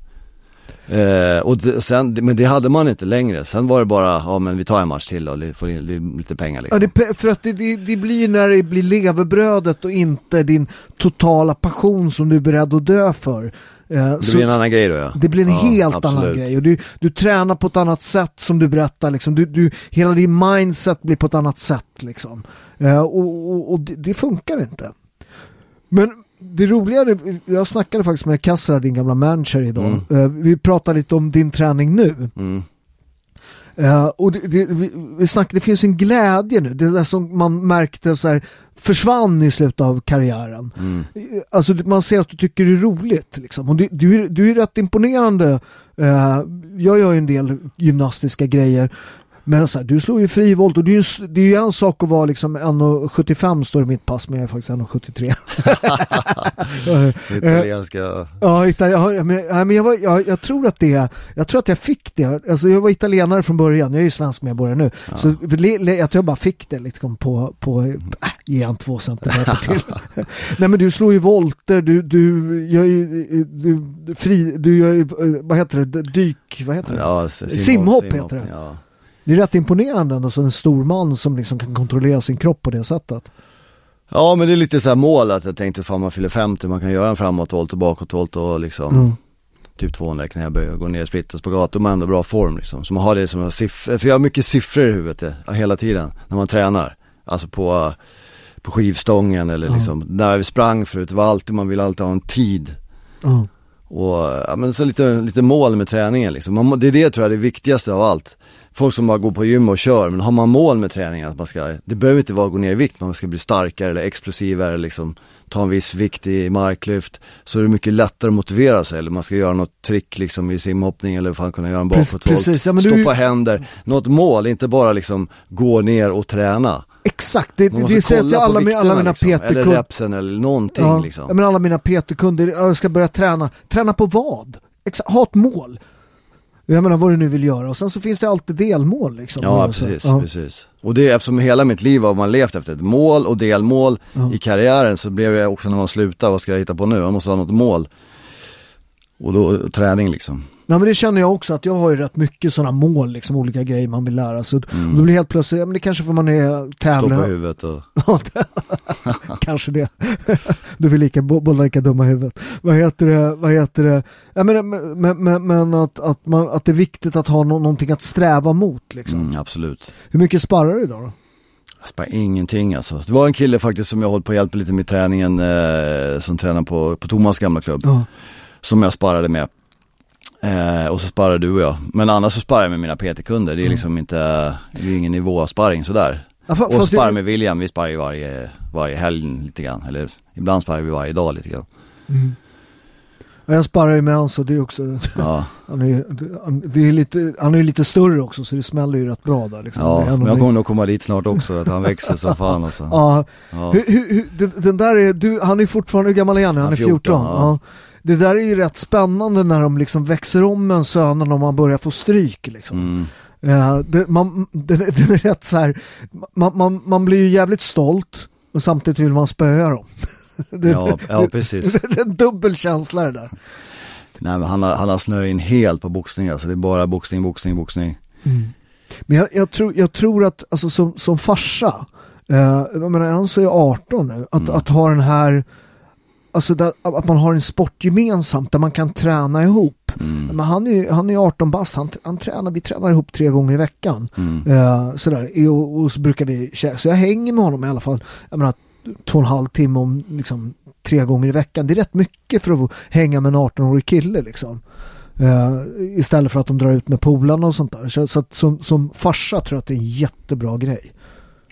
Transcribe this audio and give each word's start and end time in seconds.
Eh, 0.86 1.40
och 1.42 1.58
det, 1.58 1.80
sen, 1.80 2.18
men 2.22 2.36
det 2.36 2.44
hade 2.44 2.68
man 2.68 2.88
inte 2.88 3.04
längre. 3.04 3.44
Sen 3.44 3.66
var 3.66 3.78
det 3.78 3.86
bara, 3.86 4.22
ja 4.24 4.38
men 4.38 4.56
vi 4.56 4.64
tar 4.64 4.80
en 4.80 4.88
match 4.88 5.06
till 5.06 5.28
och 5.28 5.38
får 5.54 5.70
in 5.70 6.16
lite 6.16 6.36
pengar 6.36 6.62
liksom. 6.62 6.82
Ja, 6.82 6.88
det, 6.96 7.14
för 7.14 7.28
att 7.28 7.42
det, 7.42 7.52
det, 7.52 7.76
det 7.76 7.96
blir 7.96 8.28
när 8.28 8.48
det 8.48 8.62
blir 8.62 8.82
levebrödet 8.82 9.84
och 9.84 9.90
inte 9.90 10.42
din 10.42 10.66
totala 10.98 11.54
passion 11.54 12.10
som 12.10 12.28
du 12.28 12.36
är 12.36 12.40
beredd 12.40 12.74
att 12.74 12.86
dö 12.86 13.12
för. 13.12 13.52
Eh, 13.88 14.10
det 14.10 14.32
blir 14.32 14.42
en 14.42 14.50
annan 14.50 14.70
grej 14.70 14.88
då 14.88 14.94
ja. 14.94 15.12
Det 15.16 15.28
blir 15.28 15.44
en 15.44 15.50
ja, 15.50 15.56
helt 15.56 15.94
absolut. 15.94 16.18
annan 16.18 16.34
grej 16.34 16.56
och 16.56 16.62
du, 16.62 16.78
du 17.00 17.10
tränar 17.10 17.54
på 17.54 17.66
ett 17.66 17.76
annat 17.76 18.02
sätt 18.02 18.32
som 18.36 18.58
du 18.58 18.68
berättar 18.68 19.10
liksom. 19.10 19.34
Du, 19.34 19.46
du, 19.46 19.70
hela 19.90 20.10
din 20.10 20.38
mindset 20.38 21.02
blir 21.02 21.16
på 21.16 21.26
ett 21.26 21.34
annat 21.34 21.58
sätt 21.58 22.02
liksom. 22.02 22.42
Eh, 22.78 23.00
och, 23.00 23.50
och, 23.50 23.72
och 23.72 23.80
det, 23.80 23.94
det, 23.94 24.14
funkar 24.14 24.60
inte. 24.60 24.92
Men 25.88 26.10
det 26.38 26.66
roliga, 26.66 27.04
jag 27.44 27.66
snackade 27.66 28.04
faktiskt 28.04 28.26
med 28.26 28.42
Kassra, 28.42 28.78
din 28.78 28.94
gamla 28.94 29.14
manager 29.14 29.62
idag. 29.62 30.00
Mm. 30.10 30.22
Uh, 30.22 30.42
vi 30.42 30.56
pratade 30.56 30.98
lite 30.98 31.14
om 31.14 31.30
din 31.30 31.50
träning 31.50 31.94
nu. 31.94 32.30
Mm. 32.36 32.62
Uh, 33.80 34.06
och 34.06 34.32
det, 34.32 34.38
det, 34.38 34.66
vi, 34.66 34.90
vi 35.18 35.26
snackade, 35.26 35.56
det 35.56 35.60
finns 35.60 35.84
en 35.84 35.96
glädje 35.96 36.60
nu, 36.60 36.74
det 36.74 36.90
där 36.90 37.04
som 37.04 37.38
man 37.38 37.66
märkte 37.66 38.16
så 38.16 38.28
här, 38.28 38.42
försvann 38.76 39.42
i 39.42 39.50
slutet 39.50 39.80
av 39.80 40.00
karriären. 40.00 40.70
Mm. 40.78 41.04
Alltså 41.50 41.74
man 41.74 42.02
ser 42.02 42.20
att 42.20 42.28
du 42.28 42.36
tycker 42.36 42.64
det 42.64 42.72
är 42.72 42.76
roligt 42.76 43.36
liksom. 43.36 43.68
Och 43.68 43.76
du, 43.76 43.88
du, 43.90 44.28
du 44.28 44.50
är 44.50 44.54
rätt 44.54 44.78
imponerande. 44.78 45.60
Uh, 46.00 46.42
jag 46.76 46.98
gör 46.98 47.12
ju 47.12 47.18
en 47.18 47.26
del 47.26 47.56
gymnastiska 47.76 48.46
grejer 48.46 48.90
men 49.48 49.68
så 49.68 49.78
här, 49.78 49.84
du 49.84 50.00
slår 50.00 50.20
ju 50.20 50.28
frivolt 50.28 50.76
och 50.76 50.84
det 50.84 50.90
är 50.90 51.20
ju, 51.20 51.26
det 51.26 51.40
är 51.40 51.44
ju 51.44 51.54
en 51.54 51.72
sak 51.72 52.02
att 52.02 52.08
vara 52.08 52.24
liksom 52.24 52.58
1,75 52.58 53.64
står 53.64 53.82
i 53.82 53.86
mitt 53.86 54.06
pass 54.06 54.28
men 54.28 54.38
jag 54.38 54.44
är 54.44 54.48
faktiskt 54.48 54.70
1,73. 54.70 55.34
Italienska. 57.36 58.28
Ja, 58.40 58.68
Italien, 58.68 59.14
ja, 59.14 59.24
men, 59.24 59.66
men 59.66 59.76
jag, 59.76 59.84
var, 59.84 59.96
jag, 60.02 60.28
jag, 60.28 60.40
tror 60.40 60.66
att 60.66 60.80
det, 60.80 61.08
jag 61.34 61.48
tror 61.48 61.58
att 61.58 61.68
jag 61.68 61.78
fick 61.78 62.14
det. 62.14 62.50
Alltså 62.50 62.68
jag 62.68 62.80
var 62.80 62.90
italienare 62.90 63.42
från 63.42 63.56
början, 63.56 63.92
jag 63.92 64.00
är 64.00 64.04
ju 64.04 64.10
svensk 64.10 64.42
medborgare 64.42 64.76
nu. 64.76 64.90
Ja. 65.10 65.16
Så 65.16 65.28
jag 65.28 66.10
tror 66.10 66.18
jag 66.18 66.24
bara 66.24 66.36
fick 66.36 66.68
det 66.68 66.78
liksom 66.78 67.16
på, 67.16 67.54
på 67.60 67.82
äh, 67.82 67.94
ge 68.46 68.62
en 68.62 68.76
två 68.76 68.98
centimeter 68.98 69.58
till. 69.62 69.80
Nej 70.58 70.68
men 70.68 70.78
du 70.78 70.90
slår 70.90 71.12
ju 71.12 71.18
volter, 71.18 71.82
du, 71.82 72.02
du 72.02 72.66
gör 72.66 72.84
ju, 72.84 73.24
du, 73.44 74.14
fri, 74.14 74.56
du 74.58 74.78
gör 74.78 74.92
ju, 74.92 75.04
vad 75.42 75.58
heter 75.58 75.78
det, 75.78 76.02
dyk, 76.02 76.62
vad 76.66 76.76
heter 76.76 76.94
det? 76.94 77.00
Ja, 77.00 77.28
simhopp, 77.28 77.60
simhopp 77.60 78.04
heter 78.04 78.36
det. 78.36 78.46
Ja. 78.50 78.76
Det 79.26 79.32
är 79.32 79.36
rätt 79.36 79.54
imponerande 79.54 80.14
ändå, 80.14 80.30
så 80.30 80.42
en 80.42 80.50
stor 80.50 80.84
man 80.84 81.16
som 81.16 81.36
liksom 81.36 81.58
kan 81.58 81.74
kontrollera 81.74 82.20
sin 82.20 82.36
kropp 82.36 82.62
på 82.62 82.70
det 82.70 82.84
sättet. 82.84 83.24
Ja 84.08 84.34
men 84.34 84.48
det 84.48 84.54
är 84.54 84.56
lite 84.56 84.80
så 84.80 84.88
här 84.88 84.96
mål 84.96 85.30
att 85.30 85.44
jag 85.44 85.56
tänkte 85.56 85.82
fan 85.82 86.00
man 86.00 86.10
fyller 86.10 86.28
50, 86.28 86.68
man 86.68 86.80
kan 86.80 86.90
göra 86.90 87.08
en 87.08 87.16
framåtvolt 87.16 87.72
och 87.72 87.78
bakåtvolt 87.78 88.36
och 88.36 88.60
liksom 88.60 88.94
mm. 88.94 89.12
Typ 89.76 89.94
200 89.94 90.28
knäböj 90.28 90.70
och 90.70 90.78
gå 90.78 90.88
ner 90.88 91.02
i 91.02 91.06
split 91.06 91.34
och 91.34 91.40
spagat, 91.40 91.72
då 91.72 91.78
är 91.78 91.80
man 91.80 91.92
ändå 91.92 92.06
bra 92.06 92.22
form 92.22 92.56
liksom. 92.56 92.84
Så 92.84 92.94
man 92.94 93.02
har 93.02 93.14
det 93.14 93.28
som 93.28 93.42
en 93.42 93.50
siffra, 93.50 93.98
för 93.98 94.08
jag 94.08 94.14
har 94.14 94.18
mycket 94.18 94.46
siffror 94.46 94.88
i 94.88 94.92
huvudet 94.92 95.34
ja, 95.46 95.52
hela 95.52 95.76
tiden 95.76 96.12
när 96.28 96.36
man 96.36 96.46
tränar. 96.46 96.96
Alltså 97.24 97.48
på, 97.48 97.92
på 98.62 98.70
skivstången 98.70 99.50
eller 99.50 99.66
mm. 99.66 99.78
liksom, 99.78 100.04
när 100.08 100.38
vi 100.38 100.44
sprang 100.44 100.86
förut, 100.86 101.08
det 101.08 101.14
var 101.14 101.24
alltid, 101.24 101.54
man 101.54 101.68
vill 101.68 101.80
alltid 101.80 102.06
ha 102.06 102.12
en 102.12 102.20
tid. 102.20 102.74
Mm. 103.24 103.48
Och 103.88 104.16
ja 104.48 104.54
men 104.56 104.74
så 104.74 104.84
lite, 104.84 105.20
lite 105.20 105.42
mål 105.42 105.76
med 105.76 105.88
träningen 105.88 106.32
liksom. 106.32 106.54
Man, 106.54 106.78
det 106.78 106.86
är 106.86 106.92
det 106.92 107.10
tror 107.10 107.24
jag 107.24 107.30
det 107.30 107.36
viktigaste 107.36 107.92
av 107.92 108.00
allt 108.00 108.36
folk 108.76 108.94
som 108.94 109.06
bara 109.06 109.18
går 109.18 109.30
på 109.30 109.44
gym 109.44 109.68
och 109.68 109.78
kör, 109.78 110.10
men 110.10 110.20
har 110.20 110.32
man 110.32 110.48
mål 110.48 110.78
med 110.78 110.90
träningen 110.90 111.28
att 111.28 111.38
man 111.38 111.46
ska, 111.46 111.74
det 111.84 111.94
behöver 111.94 112.20
inte 112.20 112.32
vara 112.32 112.46
att 112.46 112.52
gå 112.52 112.58
ner 112.58 112.72
i 112.72 112.74
vikt, 112.74 113.00
man 113.00 113.14
ska 113.14 113.26
bli 113.26 113.38
starkare 113.38 113.90
eller 113.90 114.02
explosivare 114.02 114.76
liksom, 114.76 115.14
ta 115.48 115.62
en 115.62 115.68
viss 115.68 115.94
vikt 115.94 116.26
i 116.26 116.50
marklyft, 116.50 117.20
så 117.44 117.58
är 117.58 117.62
det 117.62 117.68
mycket 117.68 117.92
lättare 117.92 118.28
att 118.28 118.34
motivera 118.34 118.84
sig, 118.84 118.98
eller 118.98 119.10
man 119.10 119.22
ska 119.22 119.36
göra 119.36 119.52
något 119.52 119.82
trick 119.82 120.18
liksom 120.18 120.50
i 120.50 120.58
simhoppning 120.58 121.14
eller 121.14 121.32
fan 121.32 121.52
kunna 121.52 121.70
göra 121.70 121.80
en 121.80 121.88
bakåtvolt, 121.88 122.46
ja, 122.46 122.54
stoppa 122.58 122.94
du... 122.94 123.12
händer, 123.12 123.68
något 123.84 124.06
mål, 124.06 124.46
inte 124.46 124.68
bara 124.68 124.92
liksom 124.92 125.28
gå 125.48 125.80
ner 125.80 126.10
och 126.10 126.26
träna. 126.26 126.84
Exakt, 127.04 127.52
det, 127.56 127.68
det, 127.68 128.02
säger 128.02 128.22
till 128.22 128.34
alla, 128.34 128.60
vikterna, 128.60 128.80
alla 128.80 128.94
mina 128.94 129.10
liksom, 129.10 129.28
PT-kunder. 129.28 129.62
Eller 129.62 129.76
repsen 129.76 130.12
eller 130.12 130.40
någonting 130.40 130.84
ja, 130.84 130.98
liksom. 130.98 131.36
men 131.36 131.44
alla 131.44 131.58
mina 131.58 131.78
PT-kunder, 131.78 132.48
jag 132.48 132.76
ska 132.76 132.88
börja 132.88 133.08
träna. 133.08 133.50
Träna 133.68 133.92
på 133.92 134.06
vad? 134.06 134.56
Exakt, 134.84 135.10
ha 135.10 135.22
ett 135.22 135.34
mål. 135.34 135.78
Jag 136.68 136.82
menar 136.82 136.96
vad 136.96 137.10
du 137.10 137.16
nu 137.16 137.28
vill 137.28 137.44
göra 137.44 137.70
och 137.70 137.76
sen 137.76 137.90
så 137.90 138.00
finns 138.00 138.20
det 138.20 138.28
alltid 138.28 138.56
delmål 138.56 139.16
liksom. 139.16 139.42
Ja 139.42 139.66
precis, 139.66 140.04
ja. 140.04 140.20
precis. 140.20 140.66
Och 140.82 140.94
det 140.94 141.08
är 141.08 141.16
eftersom 141.16 141.38
hela 141.38 141.64
mitt 141.64 141.82
liv 141.82 142.02
har 142.02 142.14
man 142.14 142.32
levt 142.32 142.54
efter 142.54 142.72
ett 142.72 142.80
mål 142.80 143.26
och 143.26 143.36
delmål 143.36 143.98
ja. 144.12 144.34
i 144.34 144.38
karriären 144.38 144.96
så 144.96 145.10
blev 145.10 145.32
det 145.32 145.46
också 145.46 145.68
när 145.68 145.76
man 145.76 145.88
slutar, 145.88 146.30
vad 146.30 146.40
ska 146.40 146.52
jag 146.52 146.58
hitta 146.58 146.74
på 146.74 146.86
nu? 146.86 147.00
Man 147.00 147.12
måste 147.12 147.30
ha 147.30 147.36
något 147.36 147.50
mål. 147.50 147.88
Och 149.18 149.32
då 149.32 149.68
träning 149.68 150.10
liksom. 150.10 150.44
Ja 150.66 150.78
men 150.78 150.88
det 150.88 150.94
känner 150.94 151.20
jag 151.20 151.34
också 151.34 151.54
att 151.54 151.64
jag 151.64 151.74
har 151.74 151.90
ju 151.90 151.96
rätt 151.96 152.16
mycket 152.16 152.54
sådana 152.54 152.70
mål, 152.70 153.12
liksom 153.12 153.36
olika 153.36 153.62
grejer 153.62 153.88
man 153.88 154.04
vill 154.04 154.14
lära 154.14 154.42
sig. 154.42 154.60
Mm. 154.72 154.90
Och 154.90 154.96
då 154.96 155.02
blir 155.02 155.14
helt 155.14 155.28
plötsligt, 155.28 155.58
ja 155.58 155.66
men 155.66 155.72
det 155.72 155.80
kanske 155.80 156.04
för 156.04 156.12
man 156.12 156.28
är 156.28 156.72
tävlare. 156.78 157.08
Slå 157.08 157.22
på 157.22 157.26
huvudet 157.26 157.64
och... 157.64 157.82
kanske 159.40 159.70
det. 159.70 159.88
du 160.78 160.88
vill 160.88 161.00
lika, 161.00 161.22
båda 161.22 161.62
lika 161.62 161.80
dumma 161.80 162.04
i 162.04 162.08
huvudet. 162.08 162.38
Vad 162.60 162.74
heter 162.74 163.06
det, 163.06 163.34
vad 163.34 163.52
heter 163.52 163.84
det? 163.84 164.02
Ja 164.34 164.44
men, 164.44 164.68
men, 165.00 165.24
men, 165.24 165.46
men 165.46 165.74
att, 165.74 165.98
att, 165.98 166.26
man, 166.26 166.48
att 166.48 166.64
det 166.64 166.72
är 166.72 166.76
viktigt 166.76 167.16
att 167.16 167.28
ha 167.28 167.44
no 167.44 167.58
någonting 167.58 167.90
att 167.90 168.02
sträva 168.02 168.52
mot 168.52 168.94
liksom. 168.94 169.20
Mm, 169.20 169.40
absolut. 169.40 169.92
Hur 170.10 170.18
mycket 170.18 170.42
sparrar 170.42 170.74
du 170.74 170.82
idag 170.82 171.02
då? 171.02 171.12
Jag 171.80 171.88
sparar 171.88 172.14
ingenting 172.14 172.74
alltså. 172.74 173.02
Det 173.06 173.12
var 173.12 173.26
en 173.26 173.32
kille 173.32 173.58
faktiskt 173.58 173.90
som 173.90 174.02
jag 174.02 174.08
hållit 174.08 174.26
på 174.26 174.32
att 174.32 174.36
hjälpa 174.36 174.58
lite 174.58 174.72
med 174.72 174.86
träningen 174.86 175.38
eh, 175.38 176.20
som 176.20 176.36
tränar 176.36 176.62
på, 176.62 176.96
på 176.96 177.08
Thomas 177.08 177.38
gamla 177.38 177.60
klubb. 177.60 177.86
Uh. 177.86 178.02
Som 178.60 178.82
jag 178.82 178.92
sparade 178.92 179.28
med. 179.28 179.48
Eh, 180.46 180.86
och 180.86 181.00
så 181.00 181.06
sparar 181.06 181.38
du 181.38 181.52
och 181.52 181.60
jag. 181.60 181.76
Men 181.94 182.10
annars 182.10 182.32
så 182.32 182.40
sparar 182.40 182.62
jag 182.62 182.70
med 182.70 182.80
mina 182.80 182.96
PT-kunder. 182.96 183.56
Det 183.56 183.62
är 183.62 183.64
mm. 183.64 183.72
liksom 183.72 183.98
inte, 183.98 184.16
det 184.72 184.88
är 184.88 184.96
ingen 184.96 185.12
nivåsparring 185.12 185.84
sådär. 185.84 186.26
Ja, 186.46 186.54
för, 186.54 186.80
och 186.80 186.88
sparar 186.88 187.12
med 187.12 187.24
William, 187.24 187.58
vi 187.58 187.68
sparar 187.68 187.88
ju 187.88 187.96
varje, 187.96 188.50
varje 188.72 188.96
helg 188.96 189.40
lite 189.44 189.62
grann. 189.62 189.82
Eller 189.88 190.08
ibland 190.34 190.62
sparar 190.62 190.80
vi 190.80 190.90
varje 190.90 191.12
dag 191.12 191.34
lite 191.34 191.48
grann. 191.48 191.64
Mm. 192.08 192.34
Ja, 193.46 193.54
jag 193.54 193.64
sparar 193.64 193.94
ju 193.94 194.02
med 194.02 194.14
han 194.14 194.28
så 194.28 194.42
det 194.42 194.54
är 194.54 194.60
också, 194.60 194.82
ja. 195.18 195.44
han, 195.66 195.82
är, 195.82 196.04
det 196.68 196.88
är 196.88 196.92
lite, 196.92 197.34
han 197.38 197.54
är 197.54 197.62
lite 197.62 197.84
större 197.84 198.20
också 198.20 198.44
så 198.44 198.56
det 198.56 198.62
smäller 198.62 198.98
ju 198.98 199.08
rätt 199.08 199.22
bra 199.22 199.48
där 199.48 199.62
liksom. 199.62 199.82
Ja, 199.82 200.16
men 200.16 200.26
jag 200.26 200.38
kommer 200.38 200.52
nog 200.52 200.66
komma 200.66 200.86
dit 200.86 201.02
snart 201.02 201.26
också, 201.26 201.60
att 201.60 201.68
han 201.68 201.82
växer 201.82 202.16
som 202.16 202.36
fan 202.36 202.64
alltså. 202.64 202.88
Ja, 202.90 203.24
ja. 203.50 203.72
Hur, 203.72 203.84
hur, 203.86 204.28
den, 204.38 204.52
den, 204.56 204.76
där 204.76 204.96
är, 204.96 205.12
du, 205.12 205.40
han 205.40 205.60
är 205.60 205.66
fortfarande, 205.66 206.10
hur 206.10 206.14
gammal 206.14 206.36
är 206.36 206.46
han? 206.46 206.56
Han 206.56 206.72
är 206.72 206.76
14. 206.76 207.00
14 207.00 207.24
ja. 207.24 207.58
Det 208.06 208.16
där 208.16 208.36
är 208.36 208.40
ju 208.40 208.56
rätt 208.56 208.76
spännande 208.76 209.42
när 209.42 209.60
de 209.60 209.78
liksom 209.78 210.04
växer 210.04 210.42
om 210.42 210.70
en 210.70 210.84
sönen 210.84 211.32
och 211.32 211.40
man 211.40 211.56
börjar 211.56 211.78
få 211.78 211.90
stryk 211.90 212.46
liksom. 212.46 213.06
Mm. 213.42 213.58
Uh, 213.58 213.78
det, 213.78 214.08
man, 214.08 214.46
det, 214.52 214.76
det, 214.76 215.14
är 215.14 215.18
rätt 215.18 215.44
så 215.44 215.56
här, 215.56 215.80
man, 216.36 216.56
man, 216.56 216.82
man 216.84 217.04
blir 217.04 217.18
ju 217.18 217.28
jävligt 217.28 217.60
stolt 217.60 218.28
men 218.52 218.60
samtidigt 218.60 218.98
vill 218.98 219.12
man 219.12 219.26
spöa 219.26 219.70
dem. 219.70 219.86
det, 220.50 220.70
ja, 220.70 220.98
ja, 221.08 221.28
precis. 221.32 221.72
Det, 221.72 221.78
det, 221.94 222.00
är 222.00 222.04
en 222.04 222.16
dubbel 222.16 222.56
känsla 222.56 223.04
det 223.04 223.12
där. 223.12 223.30
Nej 224.18 224.38
men 224.38 224.48
han 224.48 224.62
har, 224.62 224.76
han 224.76 224.88
har 224.88 224.98
snöat 224.98 225.26
in 225.26 225.38
helt 225.38 225.82
på 225.82 225.88
boxning 225.88 226.28
alltså, 226.28 226.46
det 226.46 226.54
är 226.54 226.56
bara 226.56 226.86
boxning, 226.86 227.22
boxning, 227.22 227.56
boxning. 227.56 227.98
Mm. 228.22 228.48
Men 229.02 229.16
jag, 229.16 229.28
jag, 229.32 229.50
tror, 229.50 229.76
jag 229.76 229.92
tror 229.92 230.24
att 230.24 230.44
alltså 230.50 230.70
som, 230.70 230.92
som 230.96 231.18
farsa, 231.18 231.86
uh, 232.32 232.66
jag 232.72 232.90
menar 232.92 233.10
han 233.10 233.28
så 233.28 233.40
är 233.40 233.46
18 233.46 234.06
nu, 234.06 234.26
att, 234.30 234.40
mm. 234.40 234.54
att 234.54 234.68
ha 234.68 234.88
den 234.88 235.00
här 235.00 235.44
alltså 236.36 236.54
där, 236.54 236.72
att 236.82 237.06
man 237.06 237.16
har 237.16 237.34
en 237.34 237.42
sport 237.42 237.84
gemensamt 237.84 238.52
där 238.52 238.58
man 238.58 238.70
kan 238.70 238.92
träna 238.92 239.42
ihop. 239.42 239.92
Mm. 240.00 240.26
Men 240.26 240.46
han 240.46 240.66
är, 240.66 240.90
han 240.90 241.10
är 241.10 241.16
18 241.16 241.50
bast, 241.50 241.74
han, 241.74 241.90
han 242.02 242.16
tränar, 242.16 242.50
vi 242.50 242.60
tränar 242.60 242.90
ihop 242.90 243.12
tre 243.12 243.28
gånger 243.28 243.54
i 243.54 243.56
veckan. 243.56 244.08
Mm. 244.16 244.46
Uh, 244.46 244.96
sådär, 244.96 245.48
och, 245.48 245.80
och, 245.80 245.92
så 245.92 246.00
brukar 246.00 246.24
vi, 246.24 246.50
så 246.76 246.88
jag 246.88 246.94
hänger 246.94 247.32
med 247.32 247.44
honom 247.44 247.64
i 247.64 247.68
alla 247.68 247.80
fall, 247.80 248.04
jag 248.30 248.38
menar, 248.38 248.54
två 249.04 249.18
och 249.18 249.24
en 249.24 249.28
halv 249.28 249.48
timme 249.48 249.78
om 249.78 250.04
liksom, 250.08 250.54
tre 250.82 251.04
gånger 251.04 251.28
i 251.28 251.32
veckan. 251.32 251.66
Det 251.66 251.74
är 251.74 251.76
rätt 251.76 251.94
mycket 251.94 252.42
för 252.42 252.64
att 252.64 252.70
hänga 252.90 253.20
med 253.20 253.28
en 253.28 253.40
18-årig 253.40 253.86
kille 253.86 254.22
liksom. 254.22 254.60
Uh, 255.20 255.98
istället 255.98 256.32
för 256.32 256.40
att 256.40 256.46
de 256.46 256.58
drar 256.58 256.72
ut 256.72 256.88
med 256.88 257.00
polarna 257.00 257.46
och 257.46 257.54
sånt 257.54 257.72
där. 257.72 257.88
Så, 257.88 258.06
så 258.06 258.20
att 258.20 258.34
som, 258.34 258.58
som 258.60 258.90
farsa 258.94 259.40
tror 259.40 259.56
jag 259.56 259.58
att 259.58 259.66
det 259.66 259.74
är 259.74 259.78
en 259.78 259.88
jättebra 259.88 260.56
grej. 260.56 260.92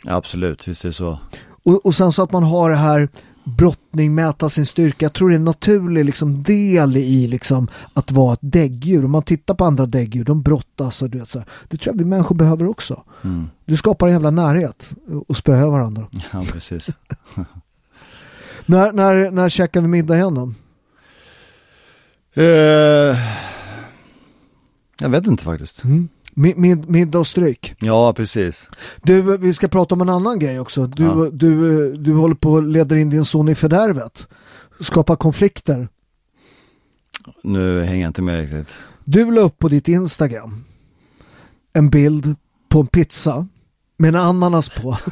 Absolut, 0.06 0.68
visst 0.68 0.84
är 0.84 0.88
det 0.88 0.92
så. 0.92 1.18
Och, 1.64 1.86
och 1.86 1.94
sen 1.94 2.12
så 2.12 2.22
att 2.22 2.32
man 2.32 2.42
har 2.42 2.70
det 2.70 2.76
här 2.76 3.08
brottning, 3.44 4.14
mäta 4.14 4.48
sin 4.48 4.66
styrka. 4.66 5.04
Jag 5.04 5.12
tror 5.12 5.28
det 5.28 5.34
är 5.34 5.36
en 5.36 5.44
naturlig 5.44 6.04
liksom, 6.04 6.42
del 6.42 6.96
i 6.96 7.26
liksom, 7.26 7.68
att 7.94 8.10
vara 8.10 8.32
ett 8.32 8.38
däggdjur. 8.42 9.04
Om 9.04 9.10
man 9.10 9.22
tittar 9.22 9.54
på 9.54 9.64
andra 9.64 9.86
däggdjur, 9.86 10.24
de 10.24 10.42
brottas 10.42 11.02
och 11.02 11.10
du 11.10 11.18
vet, 11.18 11.28
så 11.28 11.38
här. 11.38 11.48
Det 11.68 11.76
tror 11.76 11.94
jag 11.94 11.98
vi 11.98 12.04
människor 12.04 12.34
behöver 12.34 12.66
också. 12.66 13.02
Mm. 13.22 13.50
Du 13.64 13.76
skapar 13.76 14.06
en 14.06 14.12
jävla 14.12 14.30
närhet 14.30 14.90
och 15.26 15.36
spöar 15.36 15.70
varandra. 15.70 16.06
Ja, 16.32 16.44
precis. 16.52 16.90
när, 18.66 18.92
när, 18.92 19.30
när 19.30 19.48
käkar 19.48 19.80
vi 19.80 19.88
middag 19.88 20.16
igen 20.16 20.34
då? 20.34 20.52
Uh, 22.42 23.16
jag 24.98 25.08
vet 25.08 25.26
inte 25.26 25.44
faktiskt. 25.44 25.84
Mm. 25.84 26.08
Mid, 26.36 26.90
middag 26.90 27.18
och 27.18 27.26
stryk. 27.26 27.74
Ja, 27.80 28.12
precis. 28.12 28.68
Du, 29.02 29.36
vi 29.36 29.54
ska 29.54 29.68
prata 29.68 29.94
om 29.94 30.00
en 30.00 30.08
annan 30.08 30.38
grej 30.38 30.60
också. 30.60 30.86
Du, 30.86 31.04
ja. 31.04 31.28
du, 31.32 31.92
du 31.92 32.14
håller 32.14 32.34
på 32.34 32.56
att 32.56 32.64
leda 32.64 32.98
in 32.98 33.10
din 33.10 33.24
son 33.24 33.48
i 33.48 33.54
fördärvet. 33.54 34.26
Skapa 34.80 35.16
konflikter. 35.16 35.88
Nu 37.42 37.82
hänger 37.82 38.02
jag 38.02 38.08
inte 38.08 38.22
med 38.22 38.40
riktigt. 38.40 38.76
Du 39.04 39.30
la 39.30 39.40
upp 39.40 39.58
på 39.58 39.68
ditt 39.68 39.88
Instagram 39.88 40.64
en 41.72 41.90
bild 41.90 42.36
på 42.68 42.80
en 42.80 42.86
pizza 42.86 43.46
med 43.96 44.08
en 44.08 44.20
ananas 44.20 44.68
på. 44.68 44.98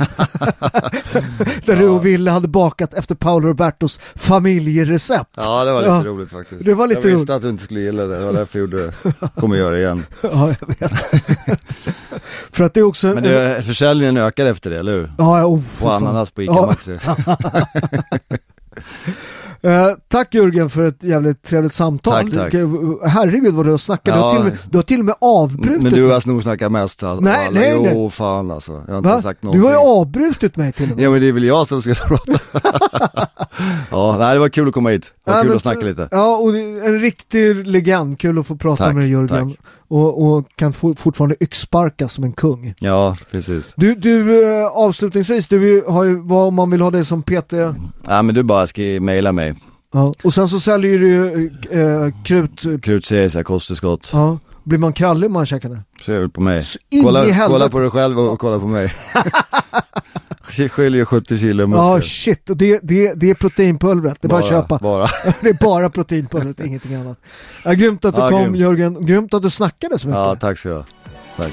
Där 1.67 1.77
du 1.77 1.89
och 1.89 2.07
Ville 2.07 2.31
hade 2.31 2.49
bakat 2.49 2.95
efter 2.95 3.15
Paolo 3.15 3.49
Robertos 3.49 4.01
familjerecept. 4.15 5.31
Ja 5.35 5.65
det 5.65 5.73
var 5.73 5.81
lite 5.81 5.93
ja. 5.93 6.05
roligt 6.05 6.31
faktiskt. 6.31 6.65
Det 6.65 6.75
var 6.75 6.87
lite 6.87 7.09
jag 7.09 7.17
visste 7.17 7.35
att 7.35 7.43
du 7.43 7.49
inte 7.49 7.65
skulle 7.65 7.81
gilla 7.81 8.07
det, 8.07 8.19
det 8.19 8.25
var 8.25 8.33
därför 8.33 8.59
jag 8.59 8.71
gjorde 8.71 8.87
det. 8.87 8.93
Kommer 9.41 9.57
göra 9.57 9.75
det 9.75 9.81
igen. 9.81 10.07
ja, 10.23 10.55
jag 10.61 10.69
vet. 10.69 10.93
För 12.53 12.65
att 12.65 12.75
det 12.75 12.81
är 12.81 12.85
också... 12.85 13.07
Men 13.07 13.23
det, 13.23 13.63
försäljningen 13.67 14.17
ökar 14.17 14.47
efter 14.47 14.71
det, 14.71 14.79
eller 14.79 14.93
hur? 14.93 15.13
Ja, 15.19 15.45
oh, 15.45 15.61
På 15.81 15.91
ananas 15.91 16.31
på 16.31 16.43
ICA 16.43 16.53
Maxi. 16.53 16.99
Uh, 19.67 19.97
tack 20.09 20.35
Jörgen 20.35 20.71
för 20.71 20.83
ett 20.83 21.03
jävligt 21.03 21.43
trevligt 21.43 21.75
samtal. 21.75 22.13
Tack, 22.13 22.35
tack. 22.35 22.53
Herregud 23.07 23.55
vad 23.55 23.67
du 23.67 23.71
har 23.71 23.79
snackat. 23.79 24.17
Ja. 24.17 24.33
Du, 24.33 24.39
har 24.39 24.45
med, 24.45 24.59
du 24.71 24.79
har 24.79 24.83
till 24.83 24.99
och 24.99 25.05
med 25.05 25.15
avbrutit 25.21 25.83
Men 25.83 25.93
du 25.93 26.11
har 26.11 26.29
nog 26.29 26.43
snackat 26.43 26.73
mest. 26.73 27.03
Alltså. 27.03 27.25
Nej, 27.25 27.49
nej, 27.53 27.73
jo, 27.77 27.83
nej. 27.83 27.93
Jo, 27.95 28.11
fan 28.11 28.51
alltså. 28.51 28.73
Jag 28.73 28.93
har 28.93 28.99
inte 28.99 29.09
Va? 29.09 29.23
sagt 29.23 29.43
någonting. 29.43 29.61
Du 29.63 29.67
har 29.67 29.73
ju 29.73 30.01
avbrutit 30.01 30.57
mig 30.57 30.73
till 30.73 30.91
och 30.91 30.97
med. 30.97 31.05
Ja 31.05 31.11
men 31.11 31.21
det 31.21 31.29
är 31.29 31.33
väl 31.33 31.45
jag 31.45 31.69
som 31.69 31.83
ska 31.83 31.95
prata. 32.09 32.33
ja, 33.91 34.17
nej, 34.19 34.35
det 34.35 34.41
var 34.41 34.49
kul 34.49 34.69
att 34.69 34.75
komma 34.75 34.91
hit. 34.91 35.13
Det 35.25 35.31
var 35.31 35.39
ja, 35.39 35.43
kul 35.43 35.49
men, 35.49 35.57
att 35.57 35.63
snacka 35.63 35.81
lite. 35.81 36.09
Ja, 36.11 36.37
och 36.37 36.57
en 36.57 37.01
riktig 37.01 37.67
legend. 37.67 38.19
Kul 38.19 38.39
att 38.39 38.47
få 38.47 38.57
prata 38.57 38.85
tack, 38.85 38.95
med 38.95 39.03
dig 39.03 39.11
Jörgen. 39.11 39.51
Tack. 39.51 39.61
Och, 39.93 40.23
och, 40.23 40.47
kan 40.57 40.73
for, 40.73 40.95
fortfarande 40.95 41.37
yxsparka 41.41 42.09
som 42.09 42.25
en 42.25 42.33
kung. 42.33 42.75
Ja, 42.79 43.17
precis. 43.31 43.75
Du, 43.77 43.95
du 43.95 44.45
eh, 44.45 44.67
avslutningsvis, 44.67 45.49
du 45.49 45.85
har 45.89 46.05
ju, 46.05 46.17
vad 46.17 46.49
om 46.49 46.55
man 46.55 46.71
vill 46.71 46.81
ha 46.81 46.91
dig 46.91 47.05
som 47.05 47.23
PT? 47.23 47.53
Ja 48.07 48.23
men 48.23 48.35
du 48.35 48.43
bara 48.43 48.67
ska 48.67 48.83
mejla 48.83 49.33
mig. 49.33 49.55
Ja, 49.93 50.13
och 50.25 50.35
sen 50.35 50.49
så 50.49 50.61
säljer 50.61 50.99
du 50.99 51.09
ju 51.09 51.51
äh, 51.71 52.23
krut... 52.25 52.83
Krutserie, 52.83 53.43
kosttillskott. 53.43 54.11
Ja. 54.13 54.39
Blir 54.65 54.79
man 54.79 54.93
krallig 54.93 55.27
om 55.27 55.33
man 55.33 55.47
käkar 55.47 55.69
det? 55.69 55.81
Så 56.03 56.13
är 56.13 56.21
det 56.21 56.29
på 56.29 56.41
mig. 56.41 56.65
Kolla, 57.03 57.25
kolla 57.49 57.69
på 57.69 57.81
dig 57.81 57.91
själv 57.91 58.19
och 58.19 58.39
kolla 58.39 58.59
på 58.59 58.67
mig. 58.67 58.95
Skiljer 60.53 61.05
70 61.05 61.39
kilo 61.39 61.67
muskler. 61.67 61.85
Ja 61.85 62.03
shit, 62.03 62.51
och 62.51 62.57
det, 62.57 62.81
det, 62.83 63.13
det 63.15 63.31
är 63.31 63.35
proteinpulvret, 63.35 64.17
det 64.21 64.27
är 64.27 64.29
bara, 64.29 64.41
bara 64.41 64.45
att 64.45 64.49
köpa. 64.49 64.79
Bara. 64.79 65.11
det 65.43 65.49
är 65.49 65.65
bara 65.65 65.91
proteinpulvret, 65.91 66.61
ingenting 66.61 66.95
annat. 66.95 67.19
Ja, 67.65 67.73
grymt 67.73 68.05
att 68.05 68.15
du 68.15 68.21
ja, 68.21 68.29
kom 68.29 68.43
grymt. 68.43 68.57
Jörgen, 68.57 69.07
grymt 69.07 69.35
att 69.35 69.43
du 69.43 69.51
snackade 69.51 69.99
så 69.99 70.09
mycket. 70.09 70.19
Ja, 70.19 70.37
tack 70.37 70.59
så 70.59 70.69
du 70.69 70.75
ha. 70.75 70.85
Tack. 71.37 71.53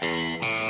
Música 0.00 0.61